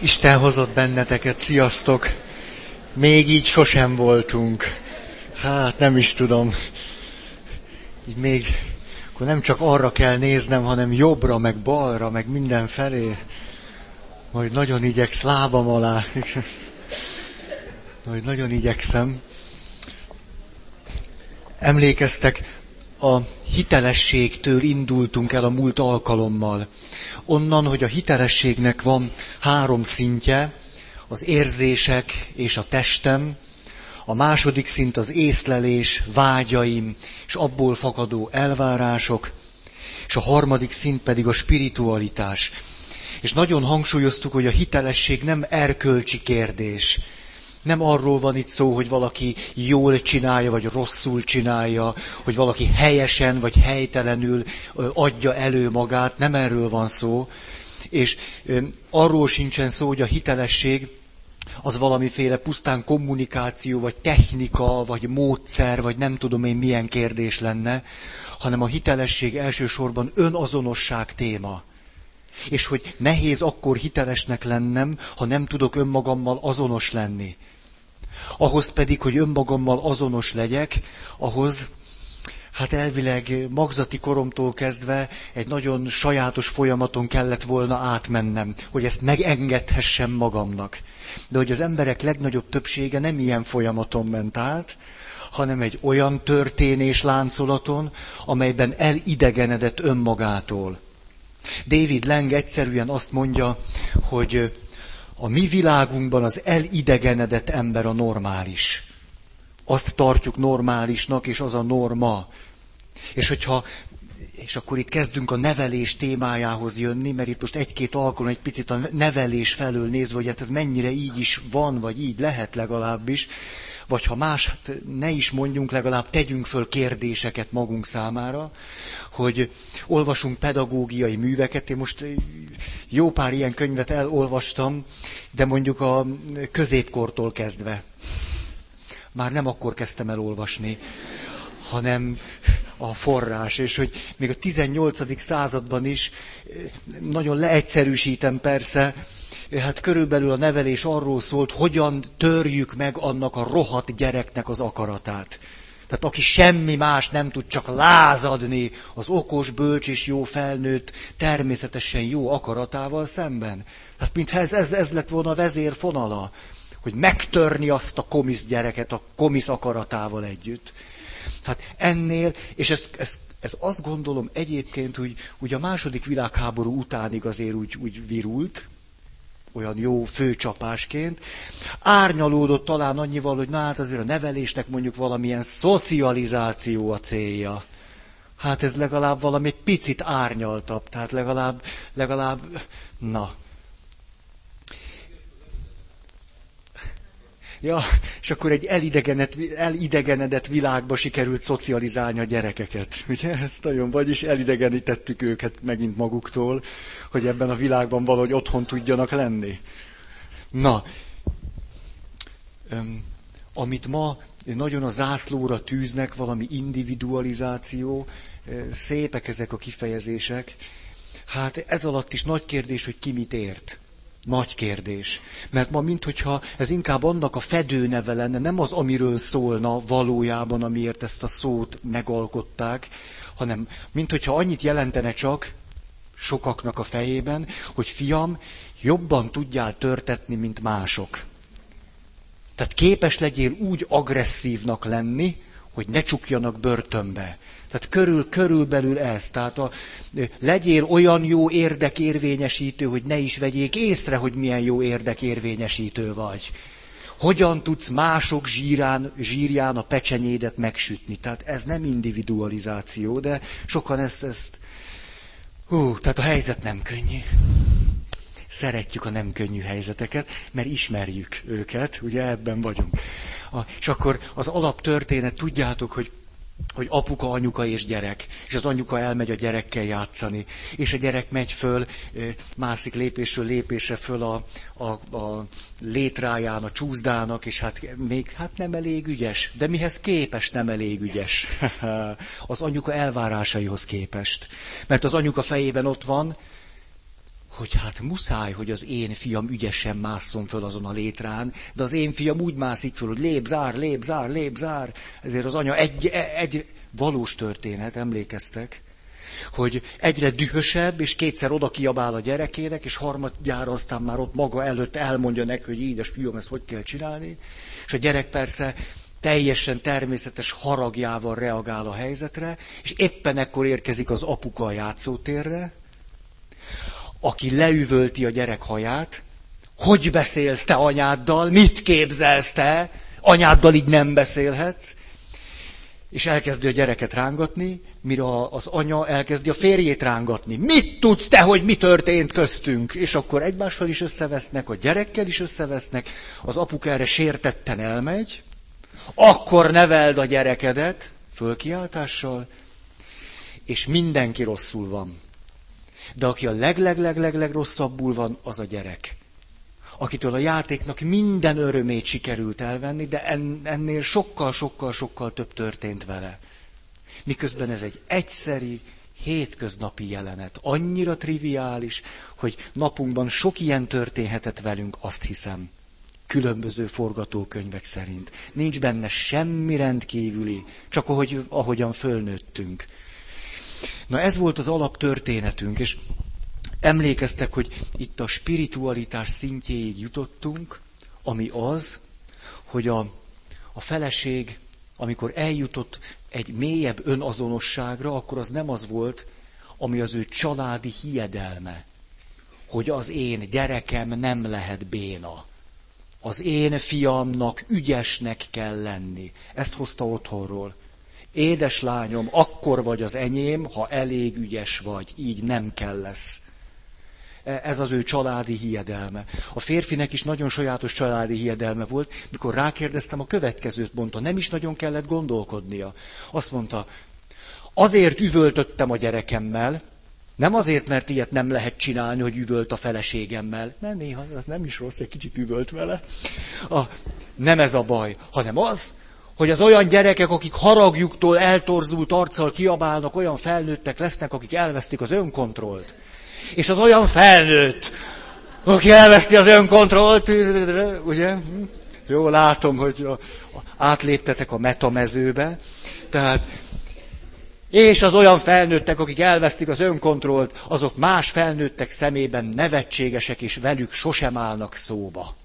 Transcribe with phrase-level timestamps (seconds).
[0.00, 2.08] Isten hozott benneteket, sziasztok!
[2.92, 4.64] Még így sosem voltunk.
[5.34, 6.54] Hát nem is tudom.
[8.08, 8.46] Így még,
[9.12, 13.16] akkor nem csak arra kell néznem, hanem jobbra, meg balra, meg mindenfelé.
[14.30, 16.04] Majd nagyon igyeksz lábam alá.
[18.06, 19.20] Majd nagyon igyekszem.
[21.58, 22.57] Emlékeztek,
[23.00, 23.18] a
[23.54, 26.66] hitelességtől indultunk el a múlt alkalommal
[27.24, 30.52] onnan, hogy a hitelességnek van három szintje,
[31.08, 33.36] az érzések és a testem,
[34.04, 39.30] a második szint az észlelés, vágyaim és abból fakadó elvárások,
[40.08, 42.52] és a harmadik szint pedig a spiritualitás.
[43.20, 47.00] És nagyon hangsúlyoztuk, hogy a hitelesség nem erkölcsi kérdés,
[47.62, 51.94] nem arról van itt szó, hogy valaki jól csinálja, vagy rosszul csinálja,
[52.24, 54.42] hogy valaki helyesen, vagy helytelenül
[54.94, 57.28] adja elő magát, nem erről van szó.
[57.90, 58.16] És
[58.90, 60.88] arról sincsen szó, hogy a hitelesség
[61.62, 67.82] az valamiféle pusztán kommunikáció, vagy technika, vagy módszer, vagy nem tudom én milyen kérdés lenne,
[68.38, 71.62] hanem a hitelesség elsősorban önazonosság téma.
[72.50, 77.36] És hogy nehéz akkor hitelesnek lennem, ha nem tudok önmagammal azonos lenni.
[78.38, 80.80] Ahhoz pedig, hogy önmagammal azonos legyek,
[81.18, 81.68] ahhoz
[82.52, 90.10] hát elvileg magzati koromtól kezdve egy nagyon sajátos folyamaton kellett volna átmennem, hogy ezt megengedhessem
[90.10, 90.78] magamnak.
[91.28, 94.76] De hogy az emberek legnagyobb többsége nem ilyen folyamaton ment át,
[95.30, 97.90] hanem egy olyan történés láncolaton,
[98.26, 100.78] amelyben elidegenedett önmagától.
[101.66, 103.58] David Lang egyszerűen azt mondja,
[104.02, 104.52] hogy
[105.16, 108.92] a mi világunkban az elidegenedett ember a normális.
[109.64, 112.28] Azt tartjuk normálisnak, és az a norma.
[113.14, 113.64] És hogyha
[114.32, 118.70] és akkor itt kezdünk a nevelés témájához jönni, mert itt most egy-két alkalom egy picit
[118.70, 123.28] a nevelés felől nézve, hogy hát ez mennyire így is van, vagy így lehet legalábbis,
[123.88, 128.50] vagy ha más, hát ne is mondjunk, legalább tegyünk föl kérdéseket magunk számára,
[129.12, 129.50] hogy
[129.86, 131.70] olvasunk pedagógiai műveket.
[131.70, 132.04] Én most
[132.88, 134.84] jó pár ilyen könyvet elolvastam,
[135.30, 136.06] de mondjuk a
[136.52, 137.82] középkortól kezdve.
[139.12, 140.78] Már nem akkor kezdtem el olvasni,
[141.70, 142.18] hanem
[142.76, 145.20] a forrás, és hogy még a 18.
[145.20, 146.10] században is,
[147.00, 148.94] nagyon leegyszerűsítem persze,
[149.56, 155.40] hát körülbelül a nevelés arról szólt, hogyan törjük meg annak a rohadt gyereknek az akaratát.
[155.86, 162.02] Tehát aki semmi más nem tud csak lázadni az okos, bölcs és jó felnőtt, természetesen
[162.02, 163.64] jó akaratával szemben.
[163.98, 166.32] Hát mintha ez, ez, ez lett volna a vezérfonala,
[166.80, 170.72] hogy megtörni azt a komisz gyereket a komisz akaratával együtt.
[171.42, 177.24] Hát ennél, és ez, ez, ez azt gondolom egyébként, hogy, hogy a második világháború utánig
[177.26, 178.68] azért úgy, úgy virult,
[179.52, 181.20] olyan jó főcsapásként.
[181.80, 187.64] Árnyalódott talán annyival, hogy na hát azért a nevelésnek mondjuk valamilyen szocializáció a célja.
[188.38, 191.62] Hát ez legalább valami picit árnyaltabb, tehát legalább,
[191.94, 192.40] legalább,
[192.98, 193.34] na,
[197.60, 197.80] Ja,
[198.20, 198.64] és akkor egy
[199.56, 203.04] elidegenedett világba sikerült szocializálni a gyerekeket.
[203.08, 206.62] Ugye, ez nagyon, vagyis elidegenítettük őket megint maguktól,
[207.10, 209.58] hogy ebben a világban valahogy otthon tudjanak lenni.
[210.50, 210.82] Na,
[213.54, 218.06] amit ma nagyon a zászlóra tűznek, valami individualizáció,
[218.72, 220.56] szépek ezek a kifejezések.
[221.26, 223.78] Hát ez alatt is nagy kérdés, hogy ki mit ért.
[224.24, 225.20] Nagy kérdés.
[225.50, 231.02] Mert ma, minthogyha ez inkább annak a fedőneve lenne, nem az, amiről szólna valójában, amiért
[231.02, 232.88] ezt a szót megalkották,
[233.34, 235.52] hanem minthogyha annyit jelentene csak
[236.16, 238.38] sokaknak a fejében, hogy fiam,
[238.82, 241.24] jobban tudjál törtetni, mint mások.
[242.54, 245.36] Tehát képes legyél úgy agresszívnak lenni,
[245.72, 247.38] hogy ne csukjanak börtönbe.
[247.68, 249.30] Tehát körül, körülbelül ez.
[249.30, 249.70] Tehát a,
[250.40, 256.52] legyél olyan jó érdekérvényesítő, hogy ne is vegyék észre, hogy milyen jó érdekérvényesítő vagy.
[257.18, 261.16] Hogyan tudsz mások zsírán, zsírján a pecsenyédet megsütni?
[261.16, 264.58] Tehát ez nem individualizáció, de sokan ezt, ezt
[265.66, 267.18] hú, tehát a helyzet nem könnyű.
[268.48, 272.94] Szeretjük a nem könnyű helyzeteket, mert ismerjük őket, ugye ebben vagyunk.
[273.52, 276.10] A, és akkor az alaptörténet, tudjátok, hogy
[276.74, 280.46] hogy apuka, anyuka és gyerek, és az anyuka elmegy a gyerekkel játszani,
[280.76, 281.86] és a gyerek megy föl,
[282.56, 284.44] mászik lépésről lépésre föl a,
[284.74, 285.46] a, a
[285.80, 291.00] létráján, a csúszdának, és hát még hát nem elég ügyes, de mihez képest nem elég
[291.00, 291.46] ügyes?
[292.46, 294.48] az anyuka elvárásaihoz képest.
[294.86, 296.36] Mert az anyuka fejében ott van,
[297.58, 301.92] hogy hát muszáj, hogy az én fiam ügyesen másszon föl azon a létrán, de az
[301.92, 304.92] én fiam úgy mászik föl, hogy lép, zár, lép, zár, lép, zár.
[305.22, 306.06] Ezért az anya egy,
[306.36, 308.82] egy valós történet, emlékeztek,
[309.52, 314.64] hogy egyre dühösebb, és kétszer oda kiabál a gyerekének, és harmadjára aztán már ott maga
[314.64, 317.38] előtt elmondja neki, hogy édes fiam, ezt hogy kell csinálni.
[317.86, 318.74] És a gyerek persze
[319.20, 325.72] teljesen természetes haragjával reagál a helyzetre, és éppen ekkor érkezik az apuka a játszótérre,
[327.20, 329.22] aki leüvölti a gyerek haját,
[329.78, 334.94] hogy beszélsz te anyáddal, mit képzelsz te, anyáddal így nem beszélhetsz,
[336.10, 340.56] és elkezdi a gyereket rángatni, mire az anya elkezdi a férjét rángatni.
[340.56, 342.94] Mit tudsz te, hogy mi történt köztünk?
[342.94, 346.08] És akkor egymással is összevesznek, a gyerekkel is összevesznek,
[346.42, 348.42] az apuk erre sértetten elmegy,
[349.14, 352.46] akkor neveld a gyerekedet, fölkiáltással,
[353.64, 355.20] és mindenki rosszul van.
[356.14, 359.16] De aki a leg-leg-leg-leg rosszabbul van, az a gyerek.
[359.98, 363.24] Akitől a játéknak minden örömét sikerült elvenni, de
[363.62, 366.38] ennél sokkal-sokkal-sokkal több történt vele.
[367.24, 368.80] Miközben ez egy egyszeri,
[369.22, 370.58] hétköznapi jelenet.
[370.62, 372.02] Annyira triviális,
[372.34, 375.70] hogy napunkban sok ilyen történhetett velünk, azt hiszem.
[376.26, 378.32] Különböző forgatókönyvek szerint.
[378.52, 382.84] Nincs benne semmi rendkívüli, csak ahogy, ahogyan fölnőttünk.
[384.08, 385.98] Na ez volt az alaptörténetünk, és
[386.80, 390.80] emlékeztek, hogy itt a spiritualitás szintjéig jutottunk,
[391.22, 391.98] ami az,
[392.64, 392.98] hogy a,
[393.72, 394.58] a feleség,
[394.96, 399.26] amikor eljutott egy mélyebb önazonosságra, akkor az nem az volt,
[399.76, 401.84] ami az ő családi hiedelme,
[402.66, 405.44] hogy az én gyerekem nem lehet béna.
[406.20, 409.32] Az én fiamnak ügyesnek kell lenni.
[409.54, 410.74] Ezt hozta otthonról.
[411.32, 416.40] Édes lányom, akkor vagy az enyém, ha elég ügyes vagy, így nem kell lesz.
[417.44, 419.24] E, ez az ő családi hiedelme.
[419.52, 424.50] A férfinek is nagyon sajátos családi hiedelme volt, mikor rákérdeztem, a következőt mondta, nem is
[424.50, 425.94] nagyon kellett gondolkodnia.
[426.30, 426.86] Azt mondta,
[427.74, 429.82] azért üvöltöttem a gyerekemmel,
[430.36, 433.74] nem azért, mert ilyet nem lehet csinálni, hogy üvölt a feleségemmel.
[433.78, 436.00] Nem, néha az nem is rossz, egy kicsit üvölt vele.
[436.70, 436.80] A,
[437.34, 438.94] nem ez a baj, hanem az,
[439.38, 445.10] hogy az olyan gyerekek, akik haragjuktól eltorzult arccal kiabálnak, olyan felnőttek lesznek, akik elvesztik az
[445.10, 445.94] önkontrollt.
[446.54, 447.92] És az olyan felnőtt,
[448.64, 450.30] aki elveszti az önkontrollt,
[451.04, 451.34] ugye?
[452.06, 453.06] Jó, látom, hogy
[453.76, 455.58] átléptetek a metamezőbe.
[456.10, 456.42] Tehát,
[457.70, 463.92] és az olyan felnőttek, akik elvesztik az önkontrollt, azok más felnőttek szemében nevetségesek, és velük
[463.92, 465.36] sosem állnak szóba.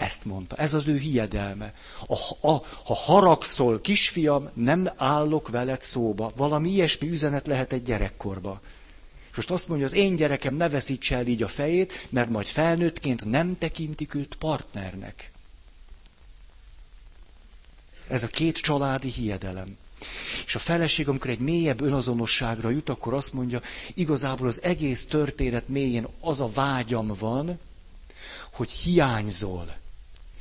[0.00, 1.74] Ezt mondta, ez az ő hiedelme.
[2.06, 2.14] A,
[2.48, 6.32] a, ha haragszol, kisfiam, nem állok veled szóba.
[6.36, 8.60] Valami ilyesmi üzenet lehet egy gyerekkorba.
[9.30, 12.46] És most azt mondja, az én gyerekem ne veszítse el így a fejét, mert majd
[12.46, 15.30] felnőttként nem tekintik őt partnernek.
[18.08, 19.76] Ez a két családi hiedelem.
[20.46, 23.60] És a feleség, amikor egy mélyebb önazonosságra jut, akkor azt mondja,
[23.94, 27.58] igazából az egész történet mélyén az a vágyam van,
[28.52, 29.78] hogy hiányzol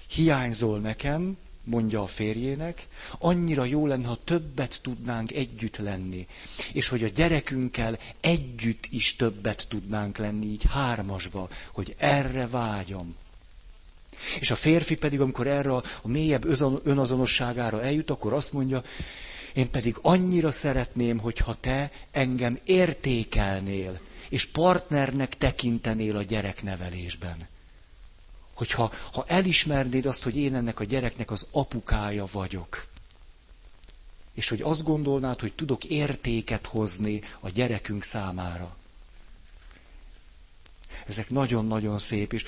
[0.10, 2.88] hiányzol nekem, mondja a férjének,
[3.20, 6.28] annyira jó lenne, ha többet tudnánk együtt lenni.
[6.74, 13.16] És hogy a gyerekünkkel együtt is többet tudnánk lenni, így hármasba, hogy erre vágyom.
[14.40, 16.46] És a férfi pedig, amikor erre a mélyebb
[16.84, 18.84] önazonosságára eljut, akkor azt mondja,
[19.54, 24.00] én pedig annyira szeretném, hogyha te engem értékelnél,
[24.30, 27.48] és partnernek tekintenél a gyereknevelésben
[28.60, 32.86] hogyha ha elismernéd azt, hogy én ennek a gyereknek az apukája vagyok,
[34.34, 38.76] és hogy azt gondolnád, hogy tudok értéket hozni a gyerekünk számára.
[41.08, 42.46] Ezek nagyon-nagyon szép, és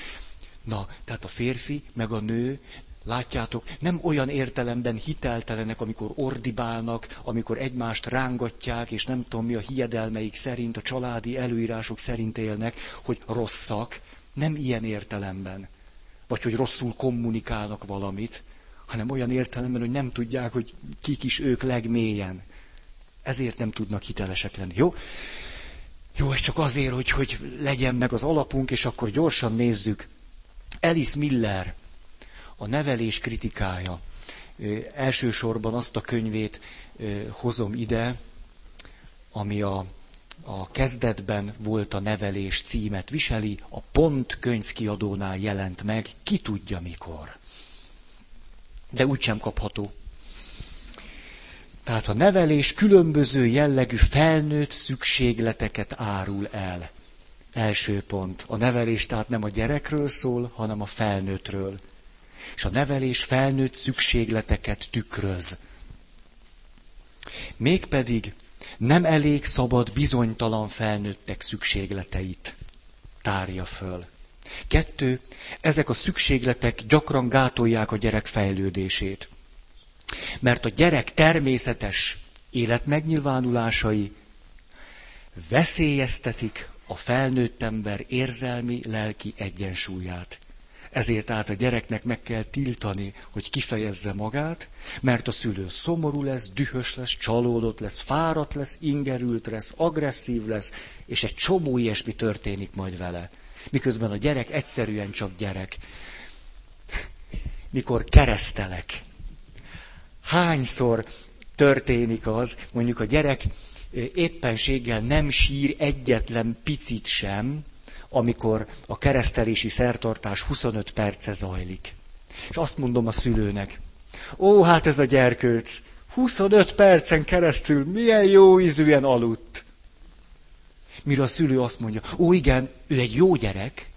[0.64, 2.60] na, tehát a férfi meg a nő,
[3.04, 9.60] látjátok, nem olyan értelemben hiteltelenek, amikor ordibálnak, amikor egymást rángatják, és nem tudom mi a
[9.60, 14.02] hiedelmeik szerint, a családi előírások szerint élnek, hogy rosszak,
[14.34, 15.68] nem ilyen értelemben
[16.32, 18.44] vagy hogy rosszul kommunikálnak valamit,
[18.86, 22.44] hanem olyan értelemben, hogy nem tudják, hogy kik is ők legmélyen.
[23.24, 24.74] Ezért nem tudnak hitelesek lenni.
[24.76, 24.94] Jó?
[26.16, 30.08] Jó, ez csak azért, hogy, hogy legyen meg az alapunk, és akkor gyorsan nézzük.
[30.82, 31.74] Alice Miller,
[32.56, 34.00] a nevelés kritikája.
[34.94, 36.60] Elsősorban azt a könyvét
[37.30, 38.16] hozom ide,
[39.32, 39.86] ami a
[40.44, 47.38] a kezdetben volt a nevelés címet viseli, a Pont könyvkiadónál jelent meg, ki tudja mikor.
[48.90, 49.92] De úgysem kapható.
[51.84, 56.90] Tehát a nevelés különböző jellegű felnőtt szükségleteket árul el.
[57.54, 58.44] Első pont.
[58.48, 61.80] A nevelés tehát nem a gyerekről szól, hanem a felnőttről.
[62.56, 65.58] És a nevelés felnőtt szükségleteket tükröz.
[67.58, 68.34] Mégpedig
[68.82, 72.56] nem elég szabad bizonytalan felnőttek szükségleteit
[73.22, 74.06] tárja föl.
[74.68, 75.20] Kettő,
[75.60, 79.30] ezek a szükségletek gyakran gátolják a gyerek fejlődését.
[80.40, 82.18] Mert a gyerek természetes
[82.50, 84.16] életmegnyilvánulásai
[85.50, 90.40] veszélyeztetik a felnőtt ember érzelmi, lelki egyensúlyát.
[90.92, 94.70] Ezért át a gyereknek meg kell tiltani, hogy kifejezze magát,
[95.02, 100.74] mert a szülő szomorú lesz, dühös lesz, csalódott lesz, fáradt lesz, ingerült lesz, agresszív lesz,
[101.06, 103.30] és egy csomó ilyesmi történik majd vele.
[103.72, 105.78] Miközben a gyerek egyszerűen csak gyerek.
[107.70, 109.04] Mikor keresztelek.
[110.24, 111.06] Hányszor
[111.56, 113.44] történik az, mondjuk a gyerek
[114.16, 117.66] éppenséggel nem sír egyetlen picit sem,
[118.14, 121.94] amikor a keresztelési szertartás 25 perce zajlik.
[122.50, 123.80] És azt mondom a szülőnek,
[124.38, 125.82] ó, hát ez a gyerkőc,
[126.14, 129.64] 25 percen keresztül milyen jó ízűen aludt.
[131.04, 133.90] Mire a szülő azt mondja, ó igen, ő egy jó gyerek,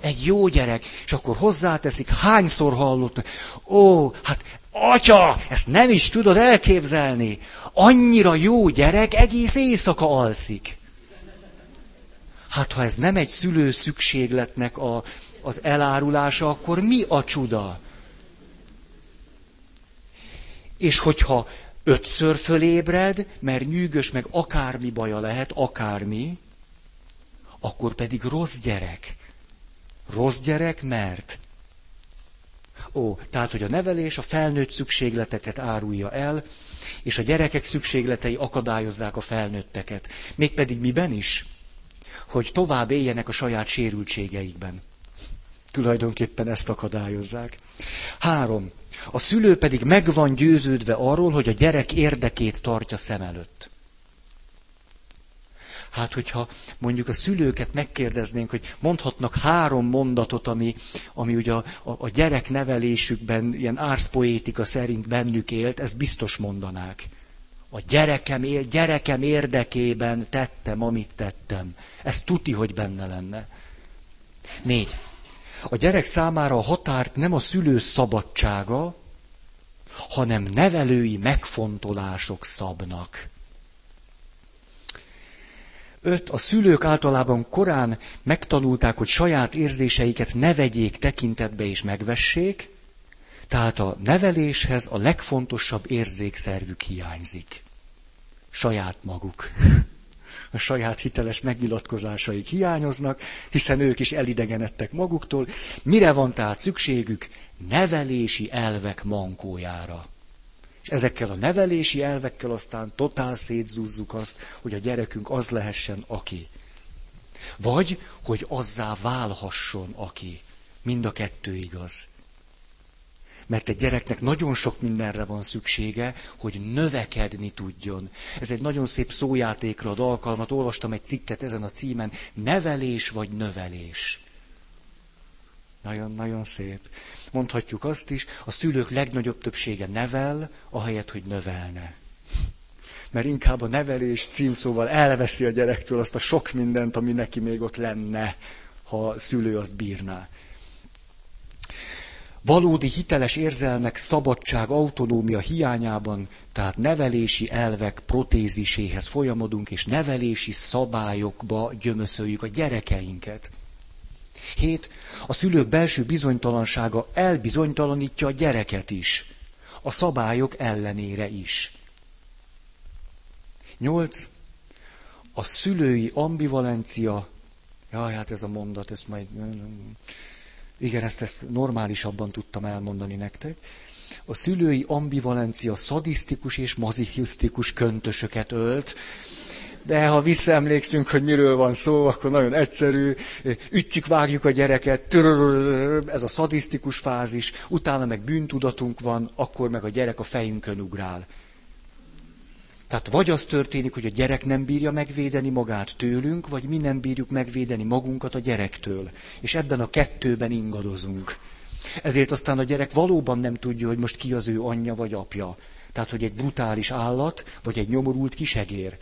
[0.00, 3.22] egy jó gyerek, és akkor hozzáteszik, hányszor hallott,
[3.64, 7.38] ó, hát atya, ezt nem is tudod elképzelni,
[7.72, 10.76] annyira jó gyerek, egész éjszaka alszik.
[12.54, 15.04] Hát ha ez nem egy szülő szükségletnek a,
[15.42, 17.80] az elárulása, akkor mi a csuda?
[20.78, 21.48] És hogyha
[21.84, 26.38] ötször fölébred, mert nyűgös, meg akármi baja lehet, akármi,
[27.60, 29.16] akkor pedig rossz gyerek.
[30.10, 31.38] Rossz gyerek, mert
[32.92, 36.44] Ó, tehát, hogy a nevelés a felnőtt szükségleteket árulja el,
[37.02, 40.08] és a gyerekek szükségletei akadályozzák a felnőtteket.
[40.34, 41.46] Mégpedig miben is?
[42.34, 44.82] Hogy tovább éljenek a saját sérültségeikben.
[45.70, 47.56] Tulajdonképpen ezt akadályozzák.
[48.18, 48.70] Három.
[49.10, 53.70] A szülő pedig meg van győződve arról, hogy a gyerek érdekét tartja szem előtt.
[55.90, 56.48] Hát, hogyha
[56.78, 60.74] mondjuk a szülőket megkérdeznénk, hogy mondhatnak három mondatot, ami,
[61.12, 67.08] ami ugye a, a, a gyerek nevelésükben ilyen árszpoétika szerint bennük élt, ezt biztos mondanák.
[67.74, 71.76] A gyerekem, gyerekem érdekében tettem, amit tettem.
[72.02, 73.48] Ez tuti, hogy benne lenne.
[74.62, 74.96] Négy.
[75.62, 78.94] A gyerek számára a határt nem a szülő szabadsága,
[79.90, 83.28] hanem nevelői megfontolások szabnak.
[86.00, 92.68] Öt, a szülők általában korán megtanulták, hogy saját érzéseiket ne vegyék tekintetbe és megvessék,
[93.48, 97.63] tehát a neveléshez a legfontosabb érzékszervük hiányzik.
[98.54, 99.50] Saját maguk.
[100.50, 103.20] A saját hiteles megnyilatkozásaik hiányoznak,
[103.50, 105.46] hiszen ők is elidegenedtek maguktól.
[105.82, 107.28] Mire van tehát szükségük?
[107.68, 110.06] Nevelési elvek mankójára.
[110.82, 116.48] És ezekkel a nevelési elvekkel aztán totál szétzúzzuk azt, hogy a gyerekünk az lehessen, aki.
[117.58, 120.40] Vagy, hogy azzá válhasson, aki.
[120.82, 122.06] Mind a kettő igaz.
[123.46, 128.10] Mert egy gyereknek nagyon sok mindenre van szüksége, hogy növekedni tudjon.
[128.40, 130.50] Ez egy nagyon szép szójátékra ad alkalmat.
[130.52, 132.12] Olvastam egy cikket ezen a címen.
[132.34, 134.20] Nevelés vagy növelés.
[135.82, 136.80] Nagyon-nagyon szép
[137.34, 141.94] mondhatjuk azt is, a szülők legnagyobb többsége nevel, ahelyett, hogy növelne.
[143.10, 147.62] Mert inkább a nevelés címszóval elveszi a gyerektől azt a sok mindent, ami neki még
[147.62, 148.36] ott lenne,
[148.82, 150.28] ha a szülő azt bírná.
[152.46, 162.42] Valódi hiteles érzelmek, szabadság, autonómia hiányában, tehát nevelési elvek protéziséhez folyamodunk, és nevelési szabályokba gyömöszöljük
[162.42, 163.50] a gyerekeinket.
[164.56, 164.90] Hét,
[165.26, 169.32] a szülők belső bizonytalansága elbizonytalanítja a gyereket is,
[169.82, 171.76] a szabályok ellenére is.
[173.78, 174.28] Nyolc,
[175.32, 177.28] a szülői ambivalencia,
[177.92, 179.26] jaj, hát ez a mondat, ezt majd,
[180.84, 183.56] igen, ezt, ezt normálisabban tudtam elmondani nektek.
[184.24, 188.94] A szülői ambivalencia szadisztikus és mazichisztikus köntösöket ölt,
[189.82, 193.14] de ha visszaemlékszünk, hogy miről van szó, akkor nagyon egyszerű,
[193.70, 195.14] ütjük, vágjuk a gyereket,
[196.06, 201.26] ez a szadisztikus fázis, utána meg bűntudatunk van, akkor meg a gyerek a fejünkön ugrál.
[202.94, 207.00] Tehát vagy az történik, hogy a gyerek nem bírja megvédeni magát tőlünk, vagy mi nem
[207.00, 209.10] bírjuk megvédeni magunkat a gyerektől.
[209.40, 211.38] És ebben a kettőben ingadozunk.
[212.02, 215.56] Ezért aztán a gyerek valóban nem tudja, hogy most ki az ő anyja vagy apja.
[215.92, 218.96] Tehát, hogy egy brutális állat, vagy egy nyomorult kisegér.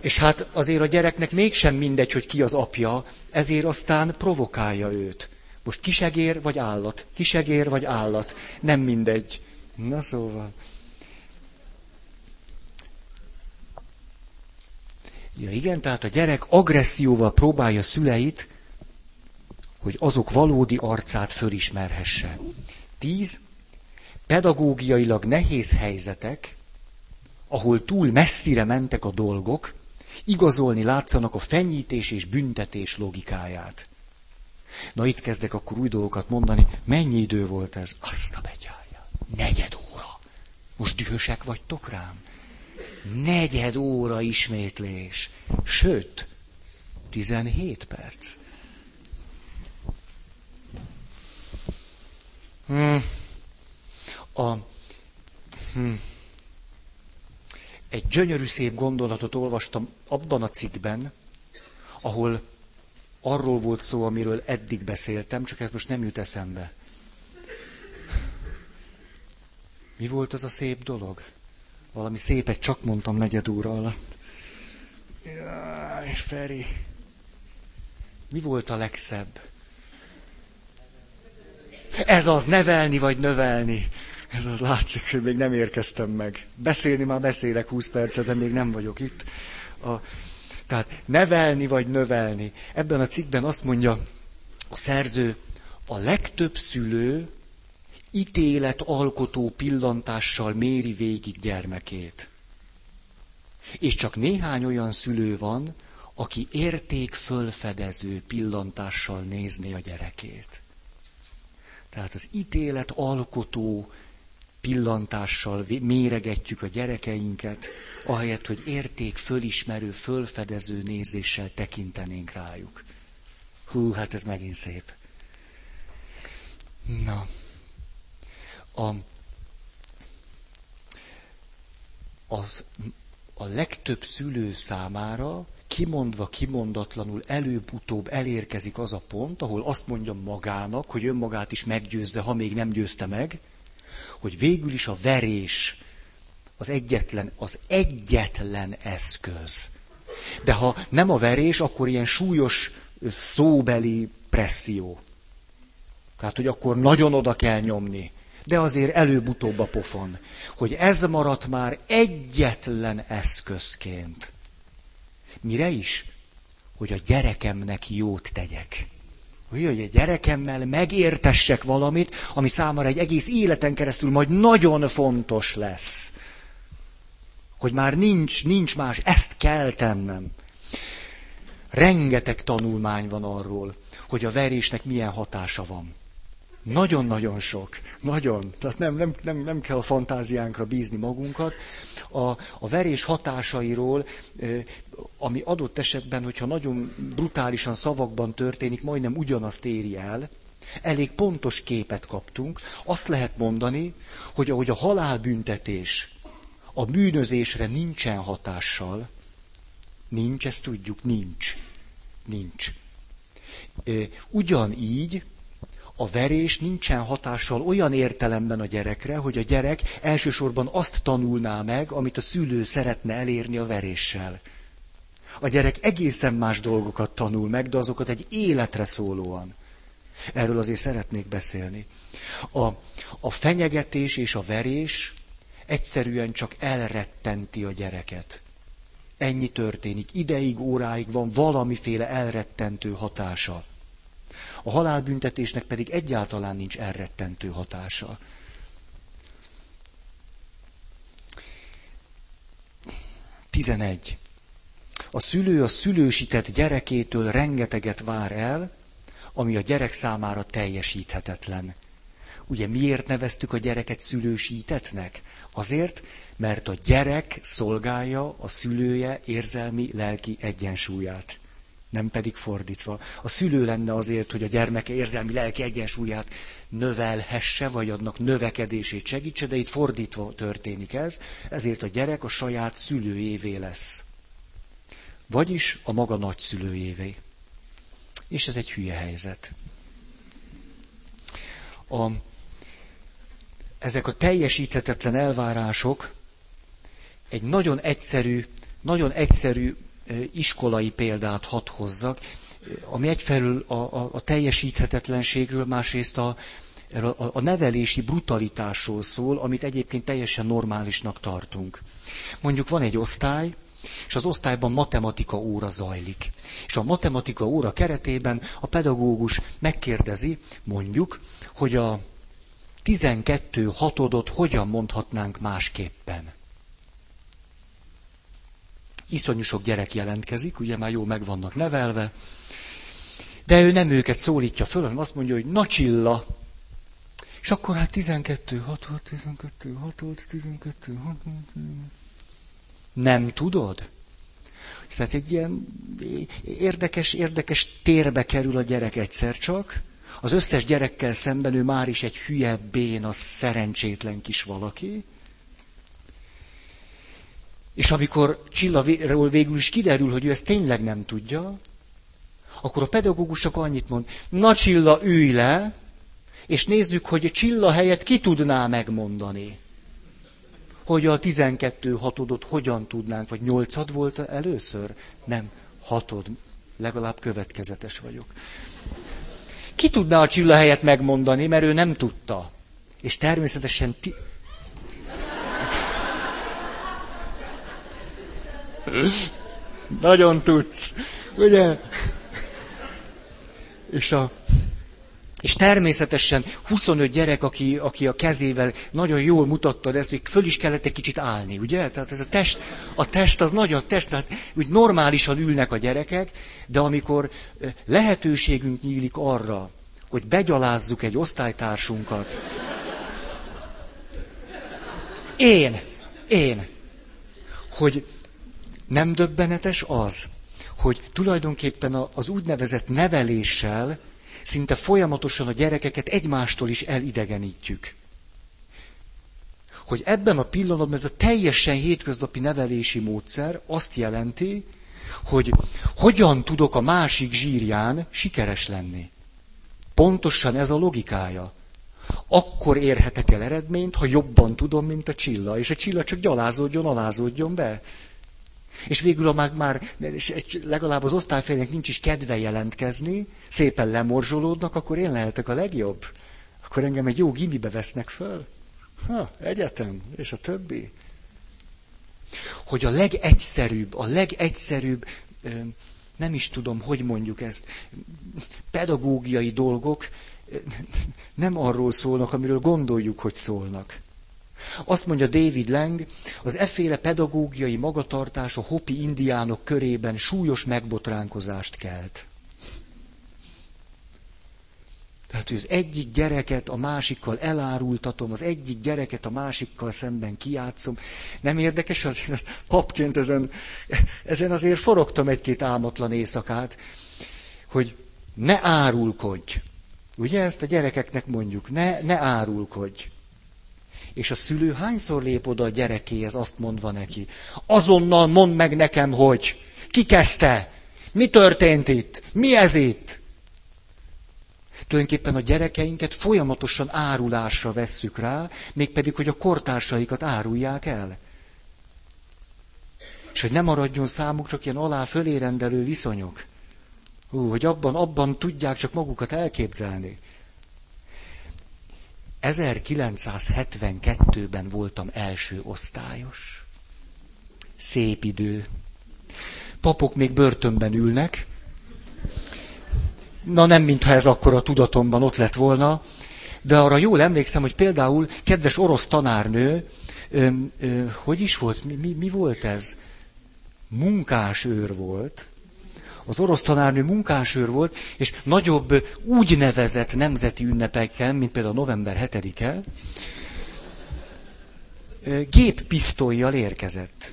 [0.00, 5.30] És hát azért a gyereknek mégsem mindegy, hogy ki az apja, ezért aztán provokálja őt.
[5.64, 9.40] Most kisegér vagy állat, kisegér vagy állat, nem mindegy.
[9.74, 10.52] Na szóval.
[15.40, 18.48] Ja igen, tehát a gyerek agresszióval próbálja szüleit,
[19.78, 22.38] hogy azok valódi arcát fölismerhesse.
[22.98, 23.40] Tíz,
[24.26, 26.56] pedagógiailag nehéz helyzetek,
[27.48, 29.74] ahol túl messzire mentek a dolgok,
[30.24, 33.88] igazolni látszanak a fenyítés és büntetés logikáját.
[34.92, 36.66] Na itt kezdek akkor új dolgokat mondani.
[36.84, 37.96] Mennyi idő volt ez?
[38.00, 39.08] Azt a begyárja.
[39.36, 40.20] Negyed óra.
[40.76, 42.28] Most dühösek vagytok rám?
[43.02, 45.30] Negyed óra ismétlés.
[45.64, 46.28] Sőt,
[47.10, 48.36] 17 perc.
[52.66, 53.02] Hmm.
[54.32, 54.52] A,
[55.72, 56.00] hmm.
[57.88, 61.12] Egy gyönyörű szép gondolatot olvastam abban a cikkben,
[62.00, 62.40] ahol
[63.20, 66.72] arról volt szó, amiről eddig beszéltem, csak ez most nem jut eszembe.
[69.96, 71.22] Mi volt az a szép dolog?
[71.92, 74.16] Valami szépet csak mondtam negyed óra alatt.
[75.24, 76.66] Jaj, Feri.
[78.32, 79.40] Mi volt a legszebb?
[82.06, 83.88] Ez az, nevelni vagy növelni.
[84.28, 86.46] Ez az látszik, hogy még nem érkeztem meg.
[86.54, 89.24] Beszélni már beszélek 20 percet, de még nem vagyok itt.
[89.84, 89.94] A,
[90.66, 92.52] tehát nevelni vagy növelni.
[92.74, 93.98] Ebben a cikkben azt mondja
[94.68, 95.36] a szerző,
[95.86, 97.28] a legtöbb szülő
[98.10, 102.28] ítélet alkotó pillantással méri végig gyermekét.
[103.78, 105.74] És csak néhány olyan szülő van,
[106.14, 110.62] aki érték fölfedező pillantással nézni a gyerekét.
[111.88, 113.90] Tehát az ítélet alkotó
[114.60, 117.66] pillantással méregetjük a gyerekeinket,
[118.06, 122.84] ahelyett, hogy érték fölismerő, fölfedező nézéssel tekintenénk rájuk.
[123.64, 124.92] Hú, hát ez megint szép.
[127.04, 127.26] Na.
[128.80, 128.94] A,
[132.28, 132.64] az,
[133.34, 140.90] a legtöbb szülő számára kimondva, kimondatlanul előbb-utóbb elérkezik az a pont, ahol azt mondja magának,
[140.90, 143.38] hogy önmagát is meggyőzze, ha még nem győzte meg,
[144.18, 145.82] hogy végül is a verés
[146.56, 149.70] az egyetlen, az egyetlen eszköz.
[150.44, 152.72] De ha nem a verés, akkor ilyen súlyos
[153.08, 154.98] szóbeli presszió.
[156.18, 158.12] Tehát, hogy akkor nagyon oda kell nyomni.
[158.50, 160.18] De azért előbb-utóbb a pofon.
[160.56, 164.32] Hogy ez maradt már egyetlen eszközként.
[165.40, 166.04] Mire is?
[166.76, 168.86] Hogy a gyerekemnek jót tegyek
[169.48, 176.12] hogy a gyerekemmel megértessek valamit, ami számára egy egész életen keresztül majd nagyon fontos lesz.
[177.58, 180.26] Hogy már nincs, nincs más, ezt kell tennem.
[181.70, 183.74] Rengeteg tanulmány van arról,
[184.08, 185.94] hogy a verésnek milyen hatása van.
[186.62, 187.68] Nagyon-nagyon sok.
[188.00, 188.52] Nagyon.
[188.58, 191.54] Tehát nem, nem, nem, nem kell a fantáziánkra bízni magunkat.
[192.10, 192.20] A,
[192.58, 194.06] a verés hatásairól,
[195.18, 200.28] ami adott esetben, hogyha nagyon brutálisan szavakban történik, majdnem ugyanazt éri el,
[200.82, 202.60] elég pontos képet kaptunk.
[202.84, 203.94] Azt lehet mondani,
[204.34, 206.14] hogy ahogy a halálbüntetés
[206.74, 209.08] a bűnözésre nincsen hatással,
[210.08, 211.56] nincs, ezt tudjuk, nincs.
[212.26, 212.72] Nincs.
[214.30, 215.22] Ugyanígy
[216.00, 221.92] a verés nincsen hatással olyan értelemben a gyerekre, hogy a gyerek elsősorban azt tanulná meg,
[221.92, 224.40] amit a szülő szeretne elérni a veréssel.
[225.40, 229.54] A gyerek egészen más dolgokat tanul meg, de azokat egy életre szólóan.
[230.34, 231.86] Erről azért szeretnék beszélni.
[232.52, 232.64] A,
[233.20, 235.14] a fenyegetés és a verés
[235.66, 238.42] egyszerűen csak elrettenti a gyereket.
[239.18, 240.08] Ennyi történik.
[240.12, 243.64] Ideig, óráig van valamiféle elrettentő hatása.
[244.62, 248.18] A halálbüntetésnek pedig egyáltalán nincs elrettentő hatása.
[253.50, 254.18] Tizenegy.
[255.10, 258.70] A szülő a szülősített gyerekétől rengeteget vár el,
[259.32, 261.74] ami a gyerek számára teljesíthetetlen.
[262.46, 265.22] Ugye miért neveztük a gyereket szülősítetnek?
[265.52, 266.02] Azért,
[266.36, 271.39] mert a gyerek szolgálja a szülője érzelmi, lelki egyensúlyát
[271.90, 273.00] nem pedig fordítva.
[273.22, 276.28] A szülő lenne azért, hogy a gyermeke érzelmi lelki egyensúlyát
[276.68, 282.76] növelhesse, vagy annak növekedését segítse, de itt fordítva történik ez, ezért a gyerek a saját
[282.76, 284.04] szülőjévé lesz.
[285.26, 287.14] Vagyis a maga nagyszülőjévé.
[288.28, 289.52] És ez egy hülye helyzet.
[291.88, 292.06] A,
[293.78, 296.12] ezek a teljesíthetetlen elvárások
[297.28, 298.46] egy nagyon egyszerű,
[298.80, 299.76] nagyon egyszerű
[300.32, 302.18] iskolai példát hadd hozzak,
[302.84, 306.36] ami egyfelől a, a, a teljesíthetetlenségről, másrészt a,
[306.94, 311.82] a, a nevelési brutalitásról szól, amit egyébként teljesen normálisnak tartunk.
[312.40, 313.54] Mondjuk van egy osztály,
[314.06, 316.30] és az osztályban matematika óra zajlik.
[316.66, 321.20] És a matematika óra keretében a pedagógus megkérdezi, mondjuk,
[321.54, 322.00] hogy a
[322.82, 326.32] 12 hatodot hogyan mondhatnánk másképpen.
[329.10, 332.12] Iszonyú sok gyerek jelentkezik, ugye már jól meg vannak nevelve,
[333.46, 336.26] de ő nem őket szólítja föl, hanem azt mondja, hogy na csilla.
[337.42, 341.32] És akkor hát 12 hatod, 12 hatod, 12 hatod.
[342.92, 343.88] Nem tudod?
[344.96, 345.66] Tehát egy ilyen
[346.44, 349.80] érdekes, érdekes térbe kerül a gyerek egyszer csak.
[350.20, 355.04] Az összes gyerekkel szemben ő már is egy hülye, béna, szerencsétlen kis valaki.
[357.74, 361.58] És amikor Csillaról végül is kiderül, hogy ő ezt tényleg nem tudja,
[362.60, 365.74] akkor a pedagógus csak annyit mond, na Csilla, ülj le,
[366.46, 369.58] és nézzük, hogy Csilla helyett ki tudná megmondani
[370.90, 374.94] hogy a 12 hatodot hogyan tudnánk, vagy nyolcad volt először?
[375.24, 376.26] Nem, hatod.
[376.76, 378.24] Legalább következetes vagyok.
[379.74, 382.50] Ki tudná a csilla helyet megmondani, mert ő nem tudta.
[383.02, 384.14] És természetesen ti...
[390.00, 390.94] Nagyon tudsz,
[391.36, 391.78] ugye?
[393.90, 394.30] És a
[395.40, 400.56] és természetesen 25 gyerek, aki, aki a kezével nagyon jól mutatta ezt, még föl is
[400.56, 401.90] kellett egy kicsit állni, ugye?
[401.90, 402.60] Tehát ez a test,
[402.94, 406.30] a test az nagy a test, tehát úgy normálisan ülnek a gyerekek,
[406.66, 407.30] de amikor
[407.86, 409.70] lehetőségünk nyílik arra,
[410.08, 412.38] hogy begyalázzuk egy osztálytársunkat,
[415.36, 415.80] én,
[416.28, 416.66] én,
[417.70, 418.04] hogy
[418.90, 420.28] nem döbbenetes az,
[420.78, 423.98] hogy tulajdonképpen az úgynevezett neveléssel,
[424.42, 427.94] szinte folyamatosan a gyerekeket egymástól is elidegenítjük.
[429.86, 434.64] Hogy ebben a pillanatban ez a teljesen hétköznapi nevelési módszer azt jelenti,
[435.24, 435.52] hogy
[435.96, 439.10] hogyan tudok a másik zsírján sikeres lenni.
[439.94, 441.52] Pontosan ez a logikája.
[442.28, 446.86] Akkor érhetek el eredményt, ha jobban tudom, mint a csilla, és a csilla csak gyalázódjon,
[446.86, 447.82] alázódjon be.
[448.88, 449.82] És végül, ha már, már
[450.62, 456.04] legalább az osztályfélnek nincs is kedve jelentkezni, szépen lemorzsolódnak, akkor én lehetek a legjobb.
[456.64, 458.46] Akkor engem egy jó gimibe vesznek föl.
[459.06, 460.90] Ha, egyetem, és a többi.
[462.66, 465.04] Hogy a legegyszerűbb, a legegyszerűbb,
[466.16, 467.66] nem is tudom, hogy mondjuk ezt,
[468.70, 470.08] pedagógiai dolgok
[471.34, 474.00] nem arról szólnak, amiről gondoljuk, hogy szólnak.
[474.84, 476.06] Azt mondja David Lang,
[476.42, 482.24] az efféle pedagógiai magatartás a hopi indiánok körében súlyos megbotránkozást kelt.
[485.30, 490.96] Tehát, hogy az egyik gyereket a másikkal elárultatom, az egyik gyereket a másikkal szemben kiátszom.
[491.40, 493.50] Nem érdekes azért, az papként ezen,
[494.24, 496.76] ezen azért forogtam egy-két álmatlan éjszakát,
[497.66, 497.96] hogy
[498.34, 499.60] ne árulkodj.
[500.16, 503.04] Ugye ezt a gyerekeknek mondjuk, ne, ne árulkodj.
[504.14, 507.26] És a szülő hányszor lép oda a gyerekéhez, azt mondva neki,
[507.66, 509.56] azonnal mondd meg nekem, hogy
[509.88, 510.70] ki kezdte,
[511.12, 513.20] mi történt itt, mi ez itt.
[514.88, 521.18] Tulajdonképpen a gyerekeinket folyamatosan árulásra vesszük rá, mégpedig, hogy a kortársaikat árulják el.
[523.32, 526.44] És hogy nem maradjon számuk csak ilyen alá fölé rendelő viszonyok.
[527.30, 530.18] Hú, hogy abban, abban tudják csak magukat elképzelni.
[532.42, 536.64] 1972-ben voltam első osztályos.
[537.76, 538.64] Szép idő.
[539.80, 541.46] Papok még börtönben ülnek.
[543.44, 546.02] Na nem, mintha ez akkor a tudatomban ott lett volna,
[546.62, 549.88] de arra jól emlékszem, hogy például kedves orosz tanárnő,
[550.30, 550.48] ö,
[550.80, 552.96] ö, hogy is volt, mi, mi, mi volt ez?
[553.88, 555.46] Munkásőr volt,
[556.26, 562.80] az orosz tanárnő munkásőr volt, és nagyobb úgynevezett nemzeti ünnepekkel, mint például november 7-e,
[565.50, 567.32] géppisztolyjal érkezett.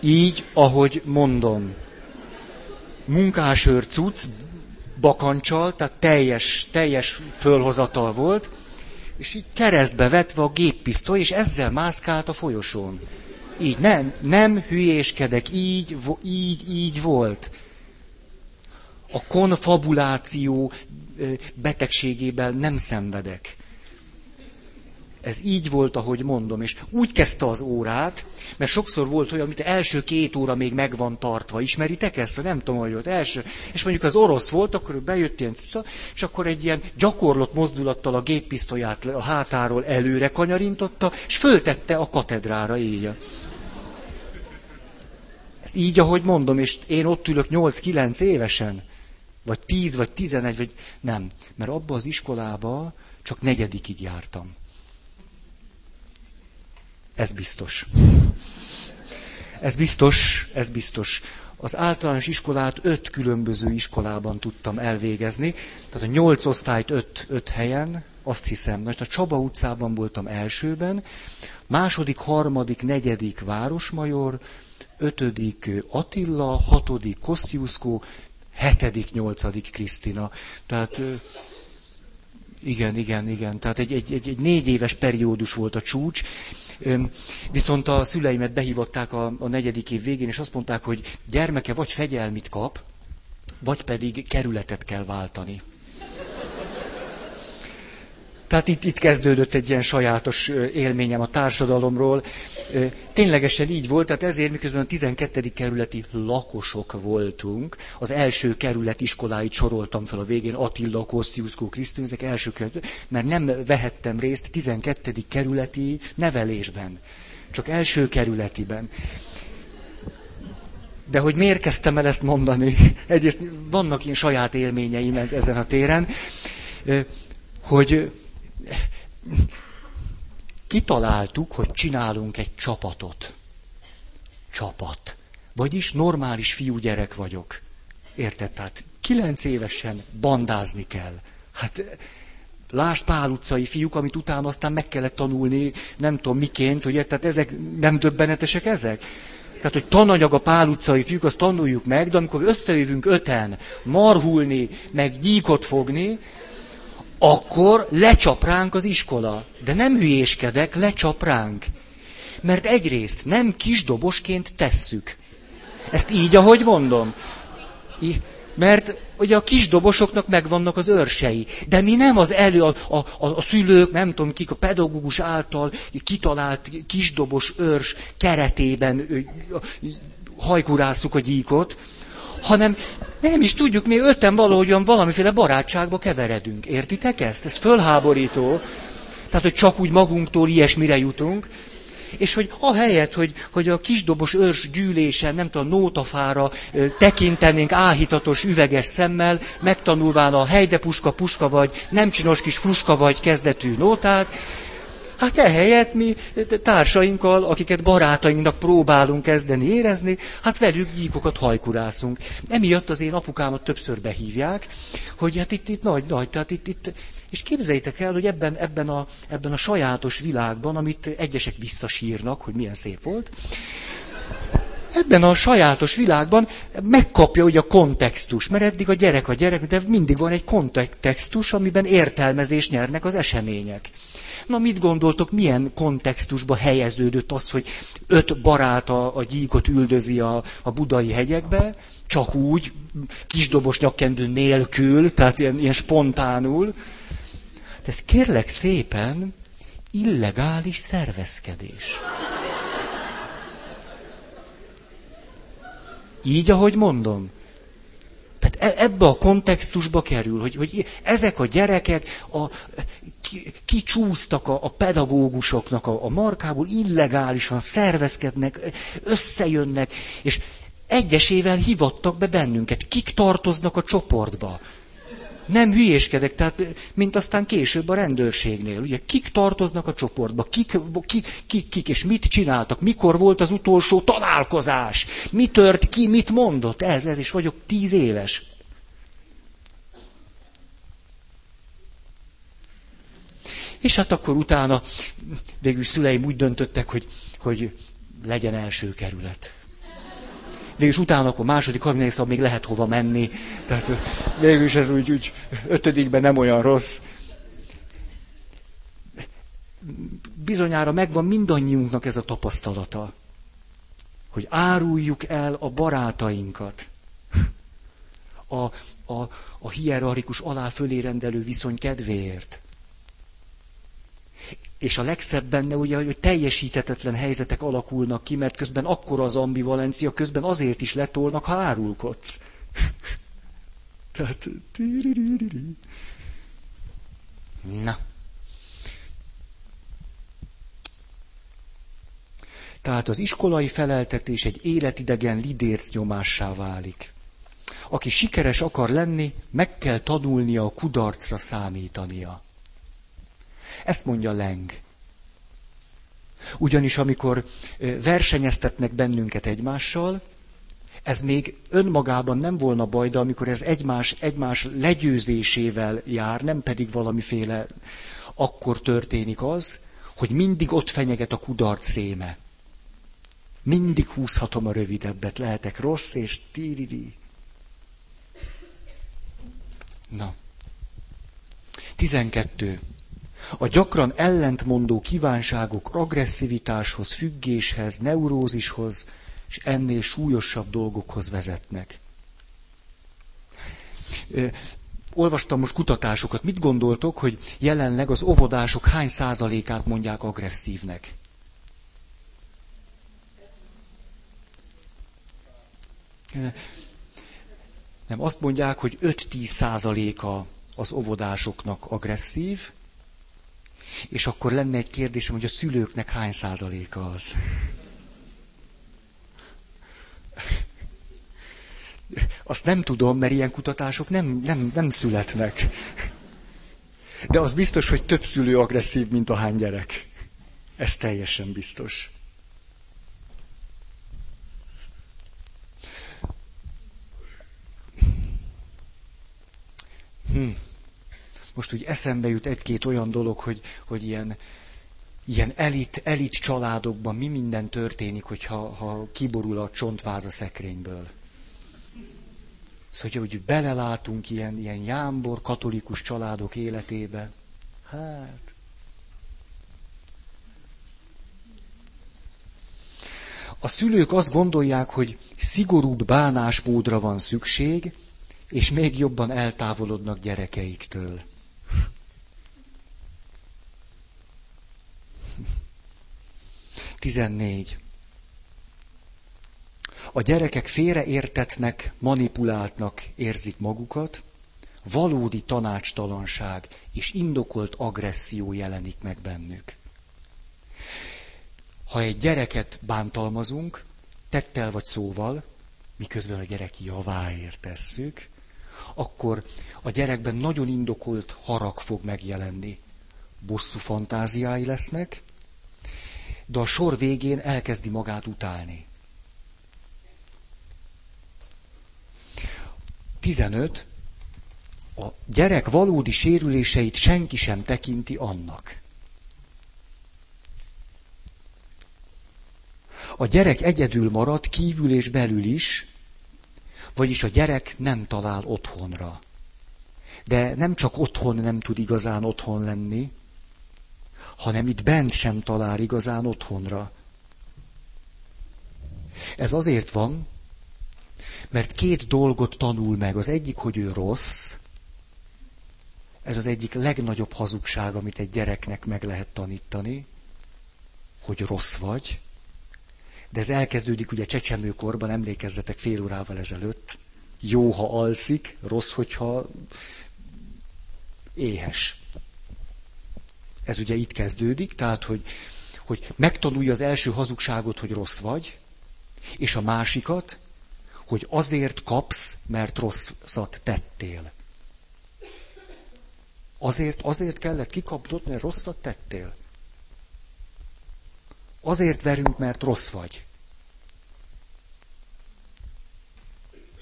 [0.00, 1.74] Így, ahogy mondom.
[3.04, 4.24] Munkásőr cucc,
[5.00, 8.50] bakancsal, tehát teljes, teljes fölhozatal volt,
[9.16, 13.00] és így keresztbe vetve a géppisztoly, és ezzel mászkált a folyosón.
[13.60, 17.50] Így, nem, nem hülyéskedek, így, így, így volt.
[19.12, 20.72] A konfabuláció
[21.54, 23.56] betegségében nem szenvedek.
[25.22, 28.24] Ez így volt, ahogy mondom, és úgy kezdte az órát,
[28.56, 31.60] mert sokszor volt olyan, amit első két óra még meg van tartva.
[31.60, 32.42] Ismeritek ezt?
[32.42, 33.44] Nem tudom, hogy volt első.
[33.72, 35.54] És mondjuk az orosz volt, akkor ő bejött ilyen,
[36.14, 42.08] és akkor egy ilyen gyakorlott mozdulattal a géppisztolyát a hátáról előre kanyarintotta, és föltette a
[42.08, 43.10] katedrára így.
[45.62, 48.82] Ez így, ahogy mondom, és én ott ülök 8-9 évesen,
[49.42, 51.30] vagy 10, vagy 11, vagy nem.
[51.54, 54.54] Mert abba az iskolába csak negyedikig jártam.
[57.14, 57.86] Ez biztos.
[59.60, 61.22] Ez biztos, ez biztos.
[61.56, 65.54] Az általános iskolát öt különböző iskolában tudtam elvégezni.
[65.88, 68.80] Tehát a nyolc osztályt öt, öt helyen, azt hiszem.
[68.80, 71.04] Most a Csaba utcában voltam elsőben,
[71.66, 74.38] második, harmadik, negyedik Városmajor,
[75.02, 78.02] ötödik Attila, hatodik Kosciuszkó,
[78.52, 80.30] hetedik, nyolcadik Krisztina.
[80.66, 81.00] Tehát
[82.62, 83.58] igen, igen, igen.
[83.58, 86.22] Tehát egy, egy, egy, egy négy éves periódus volt a csúcs,
[87.50, 91.92] Viszont a szüleimet behívották a, a negyedik év végén, és azt mondták, hogy gyermeke vagy
[91.92, 92.80] fegyelmit kap,
[93.58, 95.62] vagy pedig kerületet kell váltani.
[98.52, 102.22] Tehát itt, itt kezdődött egy ilyen sajátos élményem a társadalomról.
[103.12, 105.40] Ténylegesen így volt, tehát ezért miközben a 12.
[105.54, 112.22] kerületi lakosok voltunk, az első kerület iskoláit soroltam fel a végén, Attila, Kossziuszkó, Krisztus, ezek
[112.22, 115.12] első kerület, mert nem vehettem részt 12.
[115.28, 116.98] kerületi nevelésben,
[117.50, 118.88] csak első kerületiben.
[121.10, 122.76] De hogy miért kezdtem el ezt mondani?
[123.06, 126.08] Egyrészt vannak ilyen saját élményeim ezen a téren,
[127.62, 128.12] hogy
[130.66, 133.32] kitaláltuk, hogy csinálunk egy csapatot.
[134.52, 135.16] Csapat.
[135.52, 137.60] Vagyis normális fiúgyerek vagyok.
[138.14, 138.50] Érted?
[138.50, 141.20] Tehát kilenc évesen bandázni kell.
[141.52, 141.98] Hát
[142.70, 147.24] lásd Pál utcai fiúk, amit utána aztán meg kellett tanulni, nem tudom miként, hogy tehát
[147.24, 149.04] ezek nem döbbenetesek ezek?
[149.56, 154.68] Tehát, hogy tananyag a Pál utcai fiúk, azt tanuljuk meg, de amikor összejövünk öten marhulni,
[154.90, 156.18] meg gyíkot fogni,
[157.24, 159.44] akkor lecsap ránk az iskola.
[159.64, 161.64] De nem hülyéskedek, lecsap ránk.
[162.40, 165.16] Mert egyrészt nem kisdobosként tesszük.
[165.90, 167.14] Ezt így, ahogy mondom.
[168.54, 171.46] Mert ugye a kisdobosoknak megvannak az őrsei.
[171.68, 175.72] De mi nem az elő, a, a, a, szülők, nem tudom kik, a pedagógus által
[176.04, 179.06] kitalált kisdobos őrs keretében
[180.36, 181.76] hajkurászuk a gyíkot,
[182.42, 182.76] hanem
[183.20, 186.66] nem is tudjuk, mi öten valahogyan valamiféle barátságba keveredünk.
[186.66, 187.44] Értitek ezt?
[187.44, 188.60] Ez fölháborító.
[189.28, 191.48] Tehát, hogy csak úgy magunktól ilyesmire jutunk.
[192.16, 196.50] És hogy ahelyett, hogy, hogy a kisdobos őrs gyűlésen, nem tudom, nótafára
[196.98, 203.74] tekintenénk áhítatos üveges szemmel, megtanulván a helydepuska, puska vagy, nem csinos kis fruska vagy kezdetű
[203.78, 204.26] nótát,
[205.22, 206.16] Hát ehelyett mi
[206.62, 212.18] társainkkal, akiket barátainknak próbálunk kezdeni érezni, hát velük gyíkokat hajkurászunk.
[212.48, 214.66] Emiatt az én apukámat többször behívják,
[215.18, 216.92] hogy hát itt, itt nagy, nagy, tehát itt, itt,
[217.30, 222.54] és képzeljétek el, hogy ebben, ebben, a, ebben a sajátos világban, amit egyesek visszasírnak, hogy
[222.54, 223.30] milyen szép volt,
[224.94, 226.48] ebben a sajátos világban
[226.82, 231.52] megkapja ugye a kontextus, mert eddig a gyerek a gyerek, de mindig van egy kontextus,
[231.52, 233.90] amiben értelmezés nyernek az események.
[234.46, 237.66] Na mit gondoltok, milyen kontextusba helyeződött az, hogy
[238.06, 241.74] öt barát a, a gyíkot üldözi a, a budai hegyekbe,
[242.06, 242.72] csak úgy,
[243.26, 246.74] kisdobos nyakkendő nélkül, tehát ilyen, ilyen spontánul.
[247.82, 249.34] De ez kérlek szépen
[249.90, 251.96] illegális szervezkedés.
[256.24, 257.30] Így, ahogy mondom.
[258.38, 262.46] Tehát e, ebbe a kontextusba kerül, hogy, hogy ezek a gyerekek a,
[263.64, 268.60] kicsúsztak a, a pedagógusoknak a, a markából, illegálisan szervezkednek,
[269.02, 269.92] összejönnek,
[270.22, 270.40] és
[270.86, 272.88] egyesével hivattak be bennünket.
[272.88, 274.60] Kik tartoznak a csoportba?
[275.46, 276.62] Nem hülyéskedek, tehát,
[276.94, 278.80] mint aztán később a rendőrségnél.
[278.80, 283.50] Ugye, kik tartoznak a csoportba, kik, kik, kik, kik, és mit csináltak, mikor volt az
[283.50, 288.42] utolsó találkozás, mi tört ki, mit mondott, ez, ez, és vagyok tíz éves.
[293.82, 294.82] És hát akkor utána
[295.58, 297.76] végül szüleim úgy döntöttek, hogy, hogy
[298.24, 299.52] legyen első kerület.
[300.76, 303.30] Végül utána akkor második, harmadik, szóval még lehet hova menni.
[303.66, 303.90] Tehát
[304.40, 305.32] végül ez úgy, úgy
[305.68, 307.00] ötödikben nem olyan rossz.
[310.34, 313.12] Bizonyára megvan mindannyiunknak ez a tapasztalata,
[314.28, 316.86] hogy áruljuk el a barátainkat.
[318.46, 318.56] A,
[319.12, 322.60] a, a hierarchikus alá fölé rendelő viszony kedvéért.
[324.82, 330.12] És a legszebb benne ugye, hogy teljesítetetlen helyzetek alakulnak ki, mert közben akkora az ambivalencia,
[330.12, 332.40] közben azért is letolnak, ha árulkodsz.
[334.12, 334.48] Tehát...
[337.82, 337.98] Na.
[342.80, 347.12] Tehát az iskolai feleltetés egy életidegen lidérc nyomássá válik.
[347.88, 352.42] Aki sikeres akar lenni, meg kell tanulnia a kudarcra számítania.
[353.84, 354.72] Ezt mondja Leng.
[356.58, 357.44] Ugyanis amikor
[358.02, 360.20] versenyeztetnek bennünket egymással,
[361.02, 366.90] ez még önmagában nem volna baj, de amikor ez egymás, egymás legyőzésével jár, nem pedig
[366.90, 367.66] valamiféle,
[368.34, 369.80] akkor történik az,
[370.16, 372.36] hogy mindig ott fenyeget a kudarc réme.
[373.62, 377.14] Mindig húzhatom a rövidebbet, lehetek rossz, és tíridi.
[380.08, 380.34] Na.
[381.96, 382.80] 12.
[383.58, 389.06] A gyakran ellentmondó kívánságok agresszivitáshoz, függéshez, neurózishoz
[389.48, 391.98] és ennél súlyosabb dolgokhoz vezetnek.
[395.14, 396.42] Olvastam most kutatásokat.
[396.42, 401.14] Mit gondoltok, hogy jelenleg az óvodások hány százalékát mondják agresszívnek?
[408.06, 412.70] Nem, azt mondják, hogy 5-10 százaléka az óvodásoknak agresszív,
[414.08, 417.34] és akkor lenne egy kérdésem, hogy a szülőknek hány százaléka az?
[422.42, 425.66] Azt nem tudom, mert ilyen kutatások nem, nem, nem születnek.
[427.30, 430.06] De az biztos, hogy több szülő agresszív, mint a hány gyerek.
[430.76, 432.10] Ez teljesen biztos.
[440.32, 440.48] Hm.
[441.54, 444.36] Most úgy eszembe jut egy-két olyan dolog, hogy, hogy ilyen,
[445.24, 451.08] ilyen elit, elit családokban mi minden történik, hogyha ha kiborul a csontváz a szekrényből.
[452.90, 457.30] Szóval, hogy belelátunk ilyen, ilyen jámbor katolikus családok életébe.
[457.88, 458.54] Hát.
[463.58, 467.92] A szülők azt gondolják, hogy szigorúbb bánásmódra van szükség,
[468.48, 471.22] és még jobban eltávolodnak gyerekeiktől.
[477.02, 477.78] Tizennégy.
[480.12, 484.22] A gyerekek félreértetnek, manipuláltnak érzik magukat,
[484.92, 489.76] valódi tanácstalanság és indokolt agresszió jelenik meg bennük.
[491.88, 493.84] Ha egy gyereket bántalmazunk,
[494.28, 495.42] tettel vagy szóval,
[495.96, 498.28] miközben a gyerek javáért tesszük,
[498.94, 499.44] akkor
[499.82, 502.80] a gyerekben nagyon indokolt harag fog megjelenni.
[503.38, 505.22] Bosszú fantáziái lesznek,
[506.46, 508.86] de a sor végén elkezdi magát utálni.
[513.20, 513.86] 15.
[514.96, 518.80] A gyerek valódi sérüléseit senki sem tekinti annak.
[523.16, 525.86] A gyerek egyedül marad kívül és belül is,
[526.94, 529.20] vagyis a gyerek nem talál otthonra.
[530.24, 533.12] De nem csak otthon nem tud igazán otthon lenni,
[534.36, 536.92] hanem itt bent sem talál igazán otthonra.
[539.36, 540.26] Ez azért van,
[541.50, 543.16] mert két dolgot tanul meg.
[543.16, 544.54] Az egyik, hogy ő rossz,
[546.22, 550.06] ez az egyik legnagyobb hazugság, amit egy gyereknek meg lehet tanítani,
[551.22, 552.20] hogy rossz vagy,
[553.30, 556.98] de ez elkezdődik ugye csecsemőkorban, emlékezzetek fél órával ezelőtt.
[557.40, 559.46] Jó, ha alszik, rossz, hogyha
[561.34, 562.01] éhes.
[563.64, 565.24] Ez ugye itt kezdődik, tehát, hogy,
[565.78, 568.58] hogy megtanulja az első hazugságot, hogy rossz vagy,
[569.36, 570.38] és a másikat,
[571.06, 574.32] hogy azért kapsz, mert rosszat tettél.
[576.58, 579.34] Azért, azért kellett kikapnod, mert rosszat tettél.
[581.60, 583.24] Azért verünk, mert rossz vagy.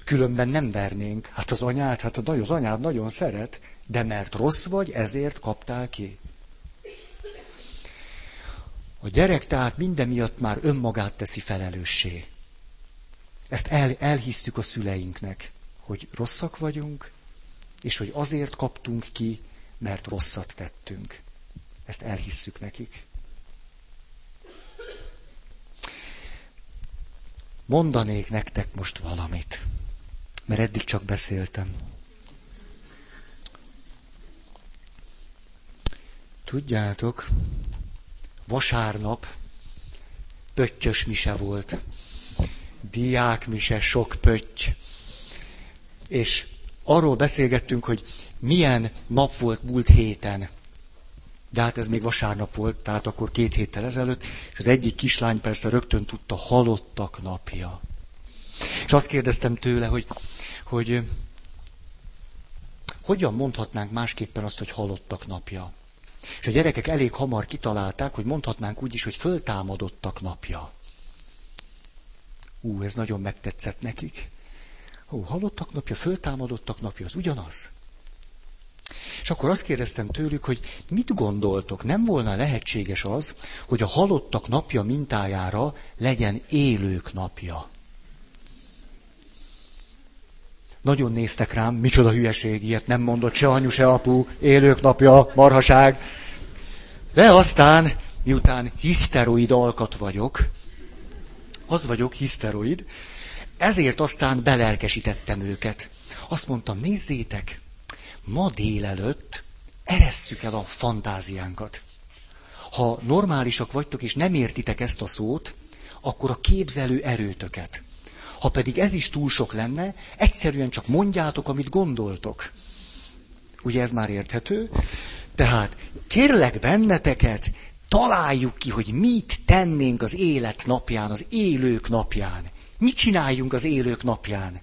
[0.05, 1.27] Különben nem vernénk.
[1.27, 6.19] Hát az anyád, hát az anyád nagyon szeret, de mert rossz vagy, ezért kaptál ki.
[9.03, 12.27] A gyerek tehát minden miatt már önmagát teszi felelőssé.
[13.49, 17.11] Ezt el, elhisszük a szüleinknek, hogy rosszak vagyunk,
[17.83, 19.41] és hogy azért kaptunk ki,
[19.79, 21.21] mert rosszat tettünk.
[21.85, 23.03] Ezt elhisszük nekik.
[27.65, 29.61] Mondanék nektek most valamit,
[30.45, 31.75] mert eddig csak beszéltem.
[36.45, 37.29] Tudjátok,
[38.51, 39.27] vasárnap
[40.55, 41.77] pöttyös mise volt.
[42.91, 44.63] Diák mise, sok pötty.
[46.09, 46.47] És
[46.85, 48.05] arról beszélgettünk, hogy
[48.39, 50.49] milyen nap volt múlt héten.
[51.53, 54.23] De hát ez még vasárnap volt, tehát akkor két héttel ezelőtt,
[54.53, 57.81] és az egyik kislány persze rögtön tudta halottak napja.
[58.87, 60.07] És azt kérdeztem tőle, hogy,
[60.65, 61.03] hogy
[63.03, 65.73] hogyan mondhatnánk másképpen azt, hogy halottak napja.
[66.41, 70.73] És a gyerekek elég hamar kitalálták, hogy mondhatnánk úgy is, hogy föltámadottak napja.
[72.61, 74.31] Ú, ez nagyon megtetszett nekik.
[75.11, 77.69] Ó, halottak napja, föltámadottak napja, az ugyanaz.
[79.23, 83.35] És akkor azt kérdeztem tőlük, hogy mit gondoltok, nem volna lehetséges az,
[83.69, 87.69] hogy a halottak napja mintájára legyen élők napja?
[90.83, 96.01] Nagyon néztek rám, micsoda hülyeség, ilyet nem mondott se anyu, se apu, élők napja, marhaság.
[97.15, 100.49] De aztán, miután hiszteroid alkat vagyok,
[101.67, 102.85] az vagyok, hiszteroid,
[103.57, 105.91] ezért aztán belelkesítettem őket.
[106.29, 107.61] Azt mondtam, nézzétek,
[108.25, 109.43] ma délelőtt
[109.85, 111.83] eresszük el a fantáziánkat.
[112.71, 115.55] Ha normálisak vagytok és nem értitek ezt a szót,
[116.01, 117.83] akkor a képzelő erőtöket.
[118.41, 122.53] Ha pedig ez is túl sok lenne, egyszerűen csak mondjátok, amit gondoltok.
[123.63, 124.71] Ugye ez már érthető?
[125.35, 125.77] Tehát
[126.07, 127.51] kérlek benneteket,
[127.89, 132.43] találjuk ki, hogy mit tennénk az élet napján, az élők napján.
[132.79, 134.61] Mit csináljunk az élők napján?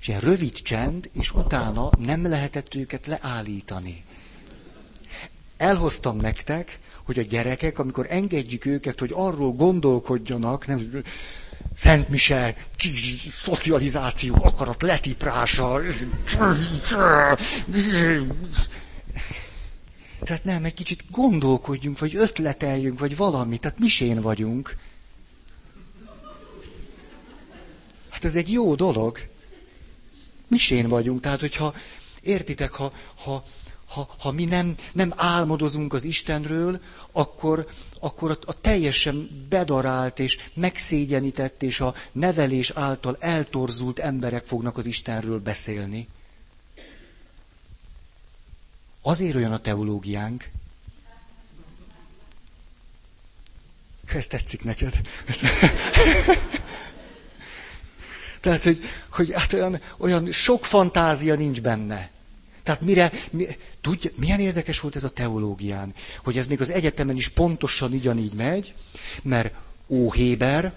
[0.00, 4.04] És ilyen rövid csend, és utána nem lehetett őket leállítani.
[5.56, 11.02] Elhoztam nektek, hogy a gyerekek, amikor engedjük őket, hogy arról gondolkodjanak, nem,
[11.74, 12.56] Szent Mise,
[13.30, 15.80] szocializáció, akarat letiprása.
[20.24, 23.58] Tehát nem, egy kicsit gondolkodjunk, vagy ötleteljünk, vagy valami.
[23.58, 24.76] Tehát misén vagyunk.
[28.08, 29.18] Hát ez egy jó dolog.
[30.48, 31.20] Misén vagyunk.
[31.20, 31.74] Tehát, hogyha
[32.20, 32.92] értitek, ha,
[33.24, 33.44] ha,
[33.88, 36.80] ha, ha mi nem, nem álmodozunk az Istenről,
[37.12, 37.68] akkor,
[38.00, 44.86] akkor a, a teljesen bedarált és megszégyenített és a nevelés által eltorzult emberek fognak az
[44.86, 46.08] Istenről beszélni.
[49.02, 50.48] Azért olyan a teológiánk.
[54.06, 55.00] Ez tetszik neked.
[58.40, 58.80] Tehát, hogy,
[59.10, 62.10] hogy hát olyan, olyan sok fantázia nincs benne.
[62.62, 63.46] Tehát mire, mi,
[63.80, 65.94] tudja, milyen érdekes volt ez a teológián,
[66.24, 68.74] hogy ez még az egyetemen is pontosan ugyanígy megy,
[69.22, 69.54] mert
[69.88, 70.72] óhéber,